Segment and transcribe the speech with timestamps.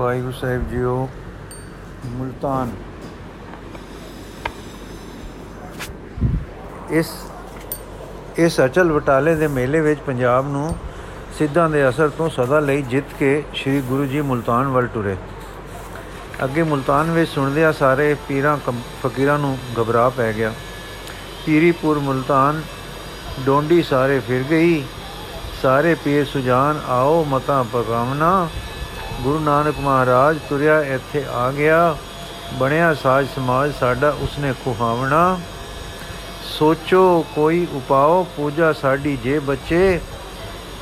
[0.00, 1.08] ਵਾਹਿਗੁਰੂ ਸਾਹਿਬ JIO,
[2.06, 2.70] Multan.
[6.90, 7.10] ਇਸ
[8.36, 10.76] ਇਸ ਅਚਲ ਵਟਾਲੇ ਦੇ ਮੇਲੇ ਵਿੱਚ ਪੰਜਾਬ ਨੂੰ
[11.38, 15.16] ਸਿੱਧਾਂ ਦੇ ਅਸਰ ਤੋਂ ਸਦਾ ਲਈ ਜਿੱਤ ਕੇ ਸ੍ਰੀ ਗੁਰੂ ਜੀ ਮੁਲਤਾਨ ਵੱਲ ਟੁਰੇ।
[16.44, 18.56] ਅੱਗੇ ਮੁਲਤਾਨ ਵਿੱਚ ਸੁਣਦਿਆਂ ਸਾਰੇ ਪੀਰਾਂ
[19.02, 20.52] ਫਕੀਰਾਂ ਨੂੰ ਘਬਰਾ ਪੈ ਗਿਆ।
[21.46, 22.62] ਪੀਰੀਪੁਰ ਮੁਲਤਾਨ
[23.46, 24.82] ਡੋਂਡੀ ਸਾਰੇ ਫਿਰ ਗਈ।
[25.62, 28.48] ਸਾਰੇ ਪੀਰ ਸੁਜਾਨ, ਆਓ ਮਤਾਂ ਪਕਾਵਨਾ।
[29.22, 31.96] ਗੁਰੂ ਨਾਨਕ ਮਹਾਰਾਜ ਤੁਰਿਆ ਇੱਥੇ ਆ ਗਿਆ।
[32.52, 35.38] ਬਣਿਆ ਸਾਜ ਸਮਾਜ ਸਾਡਾ, ਉਸਨੇ ਖੁਹਾਵਣਾ।
[36.58, 40.00] ਸੋਚੋ ਕੋਈ ਉਪਾਓ, ਪੂਜਾ ਸਾਡੀ ਜੇ ਬੱਚੇ।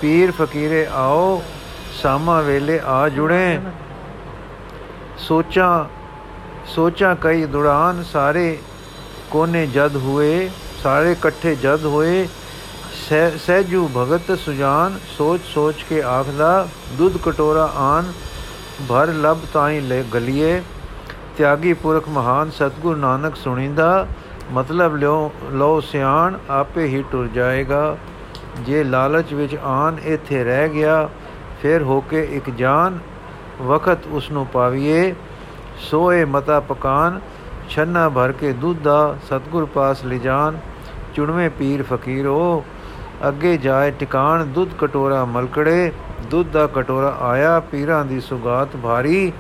[0.01, 1.43] ਪੀਰ ਫਕੀਰੇ ਆਓ,
[2.03, 3.61] ਸਾਮਾ ਵੇਲੇ ਆ ਜੁੜੇ।
[5.19, 5.85] ਸੋਚਾਂ
[6.67, 8.59] ਸੋਚਾਂ ਕਈ ਦੁੜਾਨ ਸਾਰੇ
[9.31, 10.51] ਕੋਨੇ ਜਦ ਹੋਏ,
[10.83, 12.29] ਸਾਰੇ ਇਕੱਠੇ ਜਦ ਹੋਏ।
[13.47, 18.13] ਸਹਿਜੂ ਭਗਤ ਸੁਜਾਨ ਸੋਚ ਸੋਚ ਕੇ ਆਖਦਾ, ਦੁੱਧ ਕਟੋਰਾ ਆਨ
[18.89, 20.61] ਭਰ ਲਬ ਤਾਈ ਲੈ ਗਲੀਏ।
[21.39, 24.07] ਤਿਆਗੀ ਪੁਰਖ ਮਹਾਨ ਸਤਗੁਰ ਨਾਨਕ ਸੁਣੀਂਦਾ।
[24.53, 27.97] ਮਤਲਬ ਲਿਓ ਲੋ ਸਿਆਣ, ਆਪੇ ਹੀ ਟੁਰ ਜਾਏਗਾ।
[28.61, 31.09] ਜੇ ਲਾਲਚ ਵਿੱਚ ਆਨ ਇੱਥੇ ਰਹਿ ਗਿਆ,
[31.63, 32.99] ਫਿਰ ਹੋ ਕੇ ਇੱਕ ਜਾਨ
[33.63, 35.15] ਵਕਤ ਉਸ ਨੂੰ ਪਾਵੀਏ।
[35.81, 37.21] ਸੋਏ ਮਤਾ ਪਕਾਨ,
[37.71, 40.59] ਛੰਨਾ ਭਰ ਕੇ ਦੁੱਧ ਦਾ, ਸਤਗੁਰ ਪਾਸ ਲਿਜਾਨ।
[41.15, 42.65] ਚੁਣਵੇਂ ਪੀਰ ਫਕੀਰੋ,
[43.29, 45.93] ਅੱਗੇ ਜਾਏ ਟਿਕਾਣ, ਦੁੱਧ ਕਟੋਰਾ ਮਲਕੜੇ।
[46.31, 49.33] ਦੁੱਧ ਦਾ ਕਟੋਰਾ ਆਇਆ, ਪੀਰਾਂ ਦੀ ਸੁਗਾਤ ਭਾਰੀ।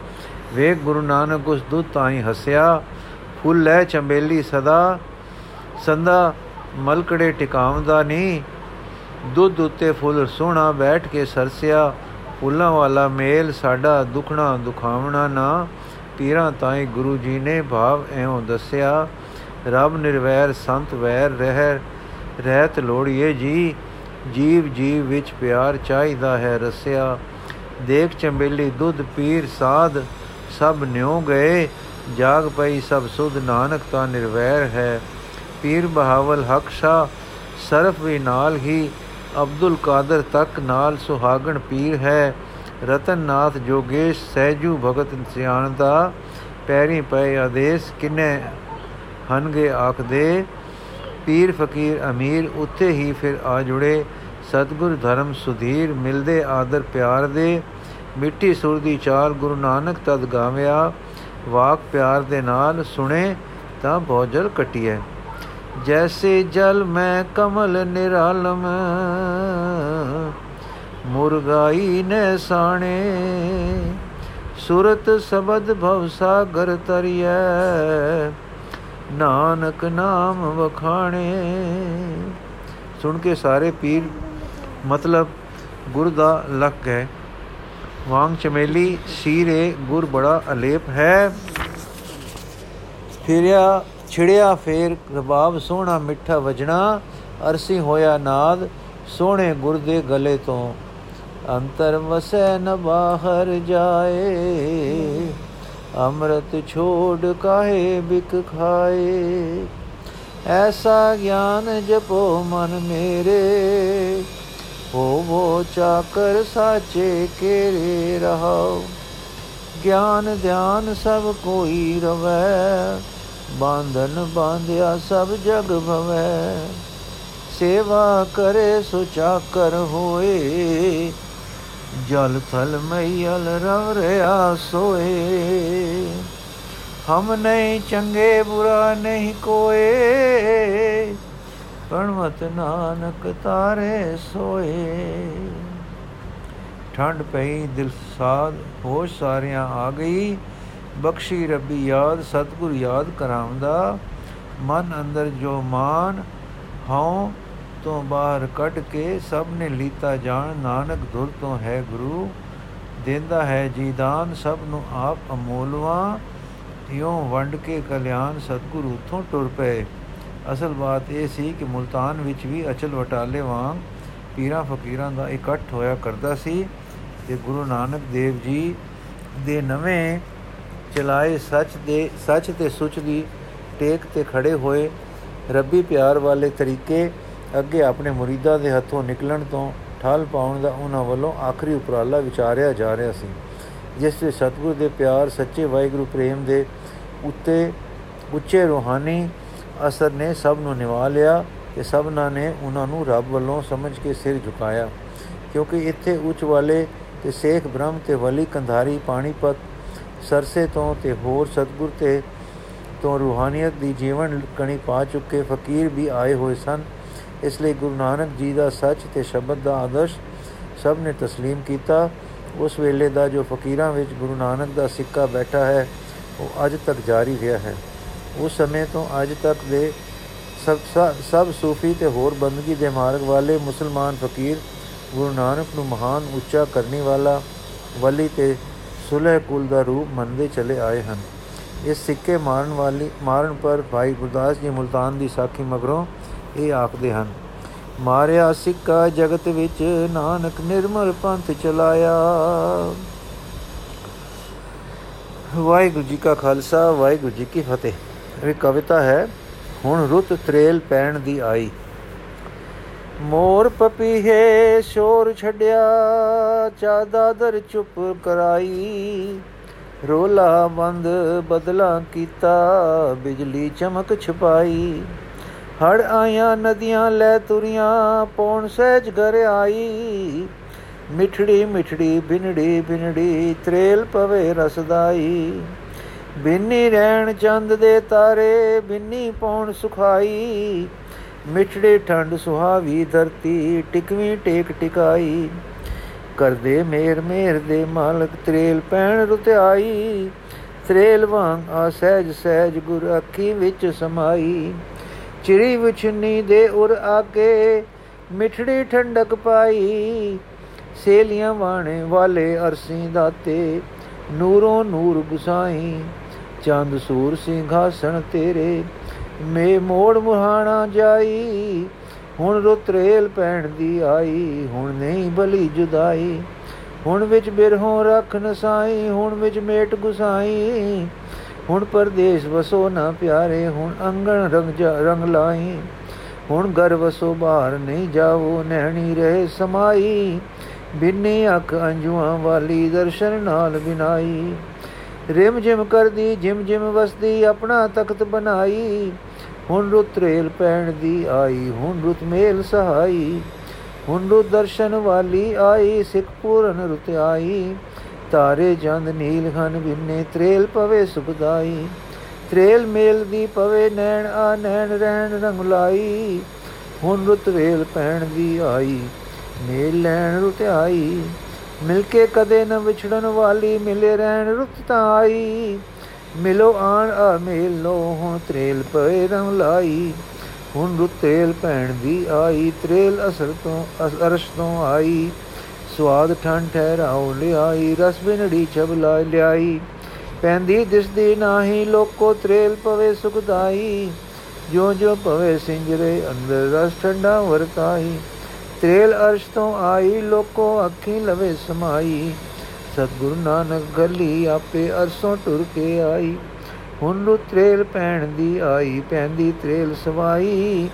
[0.54, 2.82] ਵੇਖ ਗੁਰੂ ਨਾਨਕ ਉਸ ਦੁੱਧ ਤਾਈ ਹੱਸਿਆ,
[3.42, 4.98] ਫੁੱਲ ਲੈ ਚੰਬੇਲੀ ਸਦਾ
[5.86, 6.34] ਸੰਦਾ
[6.76, 8.40] ਮਲਕੜੇ ਟਿਕਾਉਂਦਾ ਨਹੀਂ।
[9.26, 11.92] ਦੁੱਧ ਉੱਤੇ ਫੁੱਲ ਸੋਹਣਾ ਬੈਠ ਕੇ ਸਰਸਿਆ,
[12.40, 15.66] ਫੁੱਲਾਂ ਵਾਲਾ ਮੇਲ ਸਾਡਾ ਦੁਖਣਾ ਦੁਖਾਵਣਾ ਨਾ।
[16.18, 19.08] ਪੀਰਾਂ ਤਾਈ ਗੁਰੂ ਜੀ ਨੇ ਭਾਵ ਐਉਂ ਦੱਸਿਆ,
[19.66, 21.78] ਰੱਬ ਨਿਰਵੈਰ, ਸੰਤ ਵੈਰ ਰਹਿ,
[22.44, 23.74] ਰਹਿਤ ਲੋੜੀਏ ਜੀ।
[24.34, 27.18] ਜੀਵ ਜੀਵ ਵਿੱਚ ਪਿਆਰ ਚਾਹੀਦਾ ਹੈ, ਰਸਿਆ,
[27.86, 30.02] ਦੇਖ ਚੰਬੇਲੀ ਦੁੱਧ ਪੀਰ ਸਾਧ,
[30.58, 31.68] ਸਭ ਨਿਉ ਗਏ,
[32.16, 35.00] ਜਾਗ ਪਈ ਸਭ ਸੁਧ, ਨਾਨਕ ਤਾਂ ਨਿਰਵੈਰ ਹੈ।
[35.62, 37.08] ਪੀਰ ਬਹਾਵਲ ਹਕ ਸ਼ਾ
[37.70, 38.90] ਸਰਫ ਵੀ ਨਾਲ ਹੀ,
[39.42, 42.34] ਅਬਦੁਲ ਕਾਦਰ ਤੱਕ ਨਾਲ ਸੁਹਾਗਣ ਪੀਰ ਹੈ।
[42.88, 46.12] ਰਤਨਨਾਥ ਜੋਗੇਸ਼ ਸਹਿਜੂ ਭਗਤ ਸਿਆਣ ਦਾ,
[46.66, 48.40] ਪੈਰੀ ਪਏ ਆਦੇਸ਼, ਕਿਨੇ
[49.32, 50.44] ਹਨਗੇ ਆਖਦੇ,
[51.26, 54.04] ਪੀਰ ਫਕੀਰ ਅਮੀਰ ਉੱਥੇ ਹੀ ਫਿਰ ਆ ਜੁੜੇ।
[54.48, 57.60] ਸਤਗੁਰ ਧਰਮ ਸੁਧੀਰ ਮਿਲਦੇ ਆਦਰ ਪਿਆਰ ਦੇ।
[58.18, 60.92] ਮਿੱਠੀ ਸੁਰ ਦੀ ਚਾਲ ਗੁਰੂ ਨਾਨਕ ਤਦ ਗਾਵਿਆ।
[61.48, 63.34] ਵਾਕ ਪਿਆਰ ਦੇ ਨਾਲ ਸੁਣੇ
[63.82, 64.96] ਤਾਂ ਭੋਜਲ ਕਟਿਐ।
[65.86, 68.66] ਜੈਸੇ ਜਲ ਮੈਂ ਕਮਲ ਨਿਰਾਲਮ,
[71.06, 72.96] ਮੁਰਗਾਈ ਨੇ ਸਾਣੇ।
[74.58, 78.30] ਸੁਰਤ ਸਬਦ ਭਵ ਸਾਗਰ ਤਰਿਐ,
[79.12, 81.32] ਨਾਨਕ ਨਾਮ ਵਖਾਣੇ।
[83.02, 84.02] ਸੁਣ ਕੇ ਸਾਰੇ ਪੀਰ
[84.86, 85.26] ਮਤਲਬ
[85.88, 87.06] ਗੁਰ ਦਾ ਲੱਗ ਗਏ
[88.08, 91.32] ਵਾਂਗ ਚਮੇਲੀ ਸੀਰੇ ਗੁਰ ਬੜਾ ਅਲੇਪ ਹੈ।
[93.26, 97.00] ਫਿਰਿਆ, ਛਿੜਿਆ ਫੇਰ ਰਬਾਬ ਸੋਹਣਾ ਮਿੱਠਾ ਵਜਣਾ,
[97.50, 98.68] ਅਰਸੀ ਹੋਇਆ ਨਾਦ
[99.08, 100.74] ਸੋਹਣੇ ਗੁਰ ਦੇ ਗਲੇ ਤੋਂ।
[101.48, 105.32] ਅੰਤਰ ਵਸੈ ਨ ਬਾਹਰ ਜਾਏ,
[105.96, 109.66] ਅੰਮ੍ਰਿਤ ਛੋੜ ਕਾਹੇ ਬਿਕ ਖਾਏ।
[110.46, 114.22] ਐਸਾ ਗਿਆਨ ਜਪੋ ਮਨ ਮੇਰੇ
[114.94, 118.82] ਹੋਵੋ ਚਾਕਰ ਸਾਚੇ ਕੇਰੇ ਰਹਾਓ।
[119.84, 123.00] ਗਿਆਨ ਧਿਆਨ ਸਭ ਕੋਈ ਰਵੈ,
[123.52, 126.66] ਬਾਂਧਨ ਬਾਂਧਿਆ ਸਭ ਜਗ ਭਵੈ।
[127.58, 131.12] ਸੇਵਾ ਕਰੇ ਸੋ ਚਾਕਰ ਹੋਏ,
[132.08, 136.12] ਜਲ ਥਲ ਮਈਲ ਰਵ ਰਿਆ ਸੋਏ।
[137.10, 141.14] ਹਮ ਨਹੀਂ ਚੰਗੇ ਬੁਰਾ ਨਹੀਂ ਕੋਏ
[141.90, 145.30] ਪਰਮਤ ਨਾਨਕ ਤਾਰੇ ਸੋਏ।
[146.94, 148.54] ਠੰਡ ਪਈ, ਦਿਲ ਸਾਦ
[148.84, 150.36] ਹੋਸ਼ ਸਾਰਿਆਂ ਆ ਗਈ।
[150.98, 153.98] ਬਖਸ਼ੀ ਰੱਬੀ ਯਾਦ, ਸਤਗੁਰ ਯਾਦ ਕਰਾਉਂਦਾ।
[154.60, 156.22] ਮਨ ਅੰਦਰ ਜੋ ਮਾਨ
[156.90, 157.32] ਹਉ,
[157.84, 162.30] ਤੋਂ ਬਾਹਰ ਕੱਢ ਕੇ ਸਭ ਨੇ ਲੀਤਾ ਜਾਣ। ਨਾਨਕ ਧੁਰ ਤੋਂ ਹੈ ਗੁਰੂ,
[163.04, 166.18] ਦਿੰਦਾ ਹੈ ਜੀਦਾਨ ਸਭ ਨੂੰ ਆਪ ਅਮੋਲਵਾ,
[166.90, 169.84] ਇਉਂ ਵੰਡ ਕੇ ਕਲਿਆਣ ਸਤਗੁਰ ਉਥੋਂ ਟੁਰ ਪਏ।
[170.52, 173.78] ਅਸਲ ਬਾਤ ਇਹ ਸੀ ਕਿ ਮੁਲਤਾਨ ਵਿੱਚ ਵੀ ਅਚਲ ਵਟਾਲੇ ਵਾਂਗ
[174.36, 176.64] ਪੀਰਾਂ ਫਕੀਰਾਂ ਦਾ ਇਕੱਠ ਹੋਇਆ ਕਰਦਾ ਸੀ
[177.28, 178.74] ਤੇ ਗੁਰੂ ਨਾਨਕ ਦੇਵ ਜੀ
[179.46, 180.18] ਦੇ ਨਵੇਂ
[180.96, 183.24] ਚਲਾਏ ਸੱਚ ਦੇ, ਸੱਚ ਤੇ ਸੁਚ ਦੀ
[183.80, 184.88] ਟੇਕ ਤੇ ਖੜੇ ਹੋਏ
[185.50, 187.10] ਰੱਬੀ ਪਿਆਰ ਵਾਲੇ ਤਰੀਕੇ
[187.58, 189.70] ਅੱਗੇ ਆਪਣੇ ਮੁਰੀਦਾਂ ਦੇ ਹੱਥੋਂ ਨਿਕਲਣ ਤੋਂ
[190.02, 193.28] ਠਾਲ ਪਾਉਣ ਦਾ ਉਹਨਾਂ ਵੱਲੋਂ ਆਖਰੀ ਉਪਰਾਲਾ ਵਿਚਾਰਿਆ ਜਾ ਰਿਹਾ ਸੀ,
[193.98, 196.64] ਜਿਸ ਵਿੱਚ ਸਤਿਗੁਰ ਦੇ ਪਿਆਰ, ਸੱਚੇ ਵਾਹਿਗੁਰੂ ਪ੍ਰੇਮ ਦੇ
[197.24, 197.72] ਉੱਤੇ
[198.34, 199.28] ਉੱਚੇ ਰੋਹਾਨੀ
[199.87, 201.43] ਅਸਰ ਨੇ ਸਭ ਨੂੰ ਨਿਵਾ ਲਿਆ
[201.75, 204.89] ਤੇ ਸਭਨਾਂ ਨੇ ਉਹਨਾਂ ਨੂੰ ਰੱਬ ਵੱਲੋਂ ਸਮਝ ਕੇ ਸਿਰ ਝੁਕਾਇਆ
[205.53, 206.85] ਕਿਉਂਕਿ ਇੱਥੇ ਉੱਚ ਵਾਲੇ
[207.23, 209.57] ਤੇ ਸੇਖ ਬ੍ਰਹਮ ਤੇ ਵਲੀ ਕੰਧਾਰੀ ਪਾਣੀਪਤ
[210.29, 212.21] ਸਰਸੇ ਤੋਂ ਤੇ ਹੋਰ ਸਤਗੁਰ ਤੇ
[213.01, 216.83] ਤੋਂ ਰੂਹਾਨੀਅਤ ਦੀ ਜੀਵਨ ਕਣੀ ਪਾ ਚੁੱਕੇ ਫਕੀਰ ਵੀ ਆਏ ਹੋਏ ਸਨ
[217.43, 220.13] ਇਸ ਲਈ ਗੁਰੂ ਨਾਨਕ ਜੀ ਦਾ ਸੱਚ ਤੇ ਸ਼ਬਦ ਦਾ ਆਦਰਸ਼
[220.83, 222.09] ਸਭ ਨੇ تسلیم ਕੀਤਾ
[222.59, 225.87] ਉਸ ਵੇਲੇ ਦਾ ਜੋ ਫਕੀਰਾਂ ਵਿੱਚ ਗੁਰੂ ਨਾਨਕ ਦਾ ਸਿੱਕਾ ਬੈਠਾ ਹੈ
[226.39, 227.75] ਉਹ ਅੱਜ ਤੱਕ ਜਾਰੀ ਰਿਹਾ ਹੈ
[228.38, 229.92] ਉਸ ਸਮੇਂ ਤੋਂ ਅੱਜ ਤੱਕ ਦੇ
[230.66, 230.78] ਸਭ
[231.30, 234.56] ਸਭ ਸੂਫੀ ਤੇ ਹੋਰ ਬੰਦਗੀ ਦੇ ਮਾਰਗ ਵਾਲੇ ਮੁਸਲਮਾਨ ਫਕੀਰ
[235.14, 237.40] ਗੁਰੂ ਨਾਨਕ ਨੂੰ ਮਹਾਨ ਉੱਚਾ ਕਰਨੀ ਵਾਲਾ
[238.00, 238.54] ਵਲੀ ਤੇ
[239.10, 241.18] ਸੁਲਹ ਕੁਲ ਦਾ ਰੂਪ ਮੰਨਦੇ ਚਲੇ ਆਏ ਹਨ।
[241.84, 246.04] ਇਸ ਸਿੱਕੇ ਮਾਰਨ ਵਾਲੀ, ਮਾਰਨ ਪਰ ਭਾਈ ਗੁਰਦਾਸ ਜੀ ਮੁਲਤਾਨ ਦੀ ਸਾਖੀ ਮਗਰੋਂ
[246.56, 247.32] ਇਹ ਆਖਦੇ ਹਨ,
[248.00, 252.12] ਮਾਰਿਆ ਸਿੱਕਾ ਜਗਤ ਵਿੱਚ ਨਾਨਕ ਨਿਰਮਲ ਪੰਥ ਚਲਾਇਆ।
[255.56, 257.92] ਵਾਹਿਗੁਰੂ ਜੀ ਕਾ ਖਾਲਸਾ, ਵਾਹਿਗੁਰੂ ਜੀ ਕੀ ਫਤਿਹ।
[258.44, 259.28] ਇਹ ਕਵਿਤਾ ਹੈ,
[259.84, 261.70] ਹੁਣ ਰੁੱਤ ਤਰੇਲ ਪੈਣ ਦੀ ਆਈ।
[263.20, 265.80] ਮੋਰ ਪਪੀਹੇ ਸ਼ੋਰ ਛੱਡਿਆ,
[266.80, 269.40] ਚਾਦਾਦਰ ਚੁੱਪ ਕਰਾਈ।
[270.08, 271.06] ਰੋਲਾ ਬੰਦ
[271.48, 272.56] ਬਦਲਾ ਕੀਤਾ,
[273.18, 275.02] ਬਿਜਲੀ ਚਮਕ ਛਪਾਈ।
[275.82, 280.46] ਹੜ ਆਇਆ ਨਦੀਆਂ ਲੈ ਤੁਰੀਆਂ, ਪੌਣ ਸਹਿਜ ਘਰ ਆਈ।
[281.10, 285.60] ਮਿਠੜੀ ਮਿਠੜੀ, ਬਿਨੜੀ ਬਿਨੜੀ, ਤਰੇਲ ਪਵੇ ਰਸਦਾਈ।
[286.38, 290.88] ਬਿੰਨੀ ਰਹਿਣ ਚੰਦ ਦੇ ਤਾਰੇ, ਬਿੰਨੀ ਪੌਣ ਸੁਖਾਈ।
[291.48, 295.48] ਮਿਠੜੇ ਠੰਡ ਸੁਹਾਵੀ ਧਰਤੀ, ਟਿਕਵੀਂ ਟੇਕ ਟਿਕਾਈ।
[296.36, 300.30] ਕਰਦੇ ਮੇਰ ਮੇਰ ਦੇ ਮਾਲਕ, ਤਰੇਲ ਪੈਣ ਰੁਤਿਆਈ।
[300.88, 304.72] ਤਰੇਲ ਵਾਂਗ ਆ ਸਹਿਜ ਸਹਿਜ ਗੁਰ ਅੱਖੀ ਵਿੱਚ ਸਮਾਈ।
[305.44, 307.82] ਚਿੜੀ ਵਿਛਨੀ ਦੇ ਉਰ ਆਕੇ
[308.32, 310.38] ਮਿਠੜੀ ਠੰਡਕ ਪਾਈ।
[311.04, 313.80] ਸੇਲੀਆਂ ਵਾਣੇ ਵਾਲੇ ਅਰਸੀ ਦਾਤੇ,
[314.32, 316.00] ਨੂਰੋਂ ਨੂਰ ਗੁਸਾਈ।
[316.64, 318.84] ਚੰਦ ਸੂਰ ਸਿੰਘਾਸਣ ਤੇਰੇ,
[319.42, 321.86] ਮੇ ਮੋੜ ਮੁਹਾਣਾ ਜਾਈ,
[322.40, 326.40] ਹੁਣ ਰੁਤਰੇਲ ਪੈਣ ਦੀ ਆਈ, ਹੁਣ ਨਹੀਂ ਬਲੀ ਜੁਦਾਈ,
[327.06, 331.06] ਹੁਣ ਵਿੱਚ ਬਿਰਹੋਂ ਰੱਖ ਨਸਾਈ ਹੁਣ ਵਿੱਚ ਮੇਟ ਗੁਸਾਈ,
[331.70, 335.78] ਹੁਣ ਪਰਦੇਸ ਵਸੋ ਨਾ ਪਿਆਰੇ, ਹੁਣ ਅੰਗਣ ਰੰਗ ਰੰਗ ਲਾਈ,
[336.50, 340.40] ਹੁਣ ਘਰ ਵਸੋ ਬਾਹਰ ਨਹੀਂ ਜਾਵੋ ਨਹਿਣੀ ਰਹੇ ਸਮਾਈ,
[340.96, 344.54] ਬਿੰਨੀ ਅੱਖ ਅੰਜੂਆਂ ਵਾਲੀ ਦਰਸ਼ਨ ਨਾਲ ਬਿਨਾਈ।
[345.30, 349.10] ਰਿਮ ਜਿਮ ਕਰਦੀ, ਜਿਮ ਜਿਮ ਵਸਦੀ, ਆਪਣਾ ਤਖਤ ਬਣਾਈ।
[349.70, 353.40] ਹੁਣ ਰੁਤ ਰੇਲ ਪੈਣ ਦੀ ਆਈ, ਹੁਣ ਰੁਤ ਮੇਲ ਸਹਾਈ।
[354.08, 357.74] ਹੁਣ ਰੁਤ ਦਰਸ਼ਨ ਵਾਲੀ ਆਈ, ਸਿੱਖ ਪੂਰਨ ਰੁਤ ਆਈ।
[358.30, 361.86] ਤਾਰੇ ਜੰਦ ਨੀਲ ਹਨ ਬਿੰਨੇ, ਤਰੇਲ ਪਵੇ ਸੁਖਦਾਈ
[362.50, 366.40] ਤਰੇਲ ਮੇਲ ਦੀ ਪਵੇ ਨੈਣ, ਆ ਨੈਣ ਰਹਿਣ ਰੰਗ ਲਾਈ।
[367.04, 368.98] ਹੁਣ ਰੁਤ ਰੇਲ ਪੈਣ ਦੀ ਆਈ,
[369.68, 371.22] ਮੇਲ ਲੈਣ ਰੁਤ ਆਈ।
[371.82, 375.78] ਮਿਲ ਕੇ ਕਦੇ ਨ ਵਿਛੜਨ ਵਾਲੀ ਮਿਲੇ ਰਹਿਣ ਰੁਤ ਤਾਂ ਆਈ।
[376.36, 380.12] ਮਿਲੋ ਆਣ ਆ ਮੇਲ ਲੋ ਹੁਣ ਤਰੇਲ ਪਏ ਰੰਗ ਲਾਈ।
[380.76, 385.30] ਹੁਣ ਰੁਤ ਤੇਲ ਪੈਣ ਦੀ ਆਈ, ਤਰੇਲ ਅਸਰ ਤੋਂ ਅਰਸ਼ ਤੋਂ ਆਈ।
[385.96, 389.80] ਸਵਾਦ ਠੰਡ ਠਹਿਰਾਉ ਲਿਆਈ, ਰਸ ਬਿਨੜੀ ਛਬ ਲਾ ਲਿਆਈ।
[390.42, 394.10] ਪੈਂਦੀ ਦਿਸਦੀ ਨਾਹੀ, ਲੋਕੋ ਤਰੇਲ ਪਵੇ ਸੁਖਦਾਈ।
[394.72, 398.18] ਜੋ ਜੋ ਪਵੇ ਸਿੰਜਰੇ, ਅੰਦਰ ਰਸ ਠੰਡਾ ਵਰਤਾਈ।
[398.82, 402.32] ਤਰੇਲ ਅਰਸ਼ ਤੋਂ ਆਈ, ਲੋਕੋ ਅੱਖੀ ਲਵੇ ਸਮਾਈ।
[402.96, 406.36] ਸਤਗੁਰ ਨਾਨਕ ਗਲੀ ਆਪੇ ਅਰਸੋਂ ਟੁਰ ਕੇ ਆਈ।
[407.02, 410.90] ਹੁਣ ਨੂੰ ਤਰੇਲ ਪੈਣ ਦੀ ਆਈ, ਪੈਂਦੀ ਤਰੇਲ ਸਵਾਈ।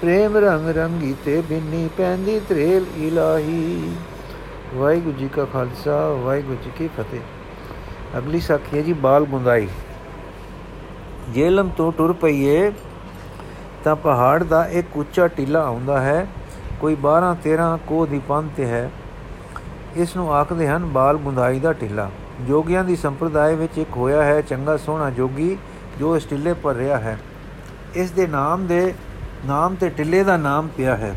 [0.00, 3.96] ਪ੍ਰੇਮ ਰੰਗ ਰੰਗੀ ਤੇ ਬਿੰਨੀ ਪੈਂਦੀ ਤਰੇਲ ਇਲਾਹੀ।
[4.74, 7.20] ਵਾਹਿਗੁਰੂ ਜੀ ਕਾ ਖਾਲਸਾ, ਵਾਹਿਗੁਰੂ ਜੀ ਕੀ ਫਤਿਹ।
[8.18, 9.68] ਅਗਲੀ ਸਾਖੀ ਹੈ ਜੀ, ਬਾਲ ਗੁੰਦਾਈ।
[11.30, 12.72] ਜੇਲਮ ਤੋਂ ਟੁਰ ਪਈਏ
[13.84, 16.26] ਤਾਂ ਪਹਾੜ ਦਾ ਇੱਕ ਉੱਚਾ ਟਿੱਲਾ ਆਉਂਦਾ ਹੈ।
[16.84, 18.90] ਕੋਈ 12 13 ਕੋਹ ਦੀ ਪੰਨ ਤੇ ਹੈ।
[19.96, 22.10] ਇਸ ਨੂੰ ਆਖਦੇ ਹਨ ਬਾਲ ਗੁੰਦਾਈ ਦਾ ਟਿੱਲਾ
[22.48, 25.56] ਜੋਗੀਆਂ ਦੀ ਸੰਪਰਦਾਇ ਵਿੱਚ ਇੱਕ ਹੋਇਆ ਹੈ ਚੰਗਾ ਸੋਹਣਾ ਜੋਗੀ,
[25.98, 27.18] ਜੋ ਇਸ ਟਿੱਲੇ ਪਰ ਰਿਹਾ ਹੈ।
[27.94, 28.94] ਇਸ ਦੇ ਨਾਮ ਦੇ,
[29.46, 31.14] ਨਾਮ ਤੇ ਟਿੱਲੇ ਦਾ ਨਾਮ ਪਿਆ ਹੈ।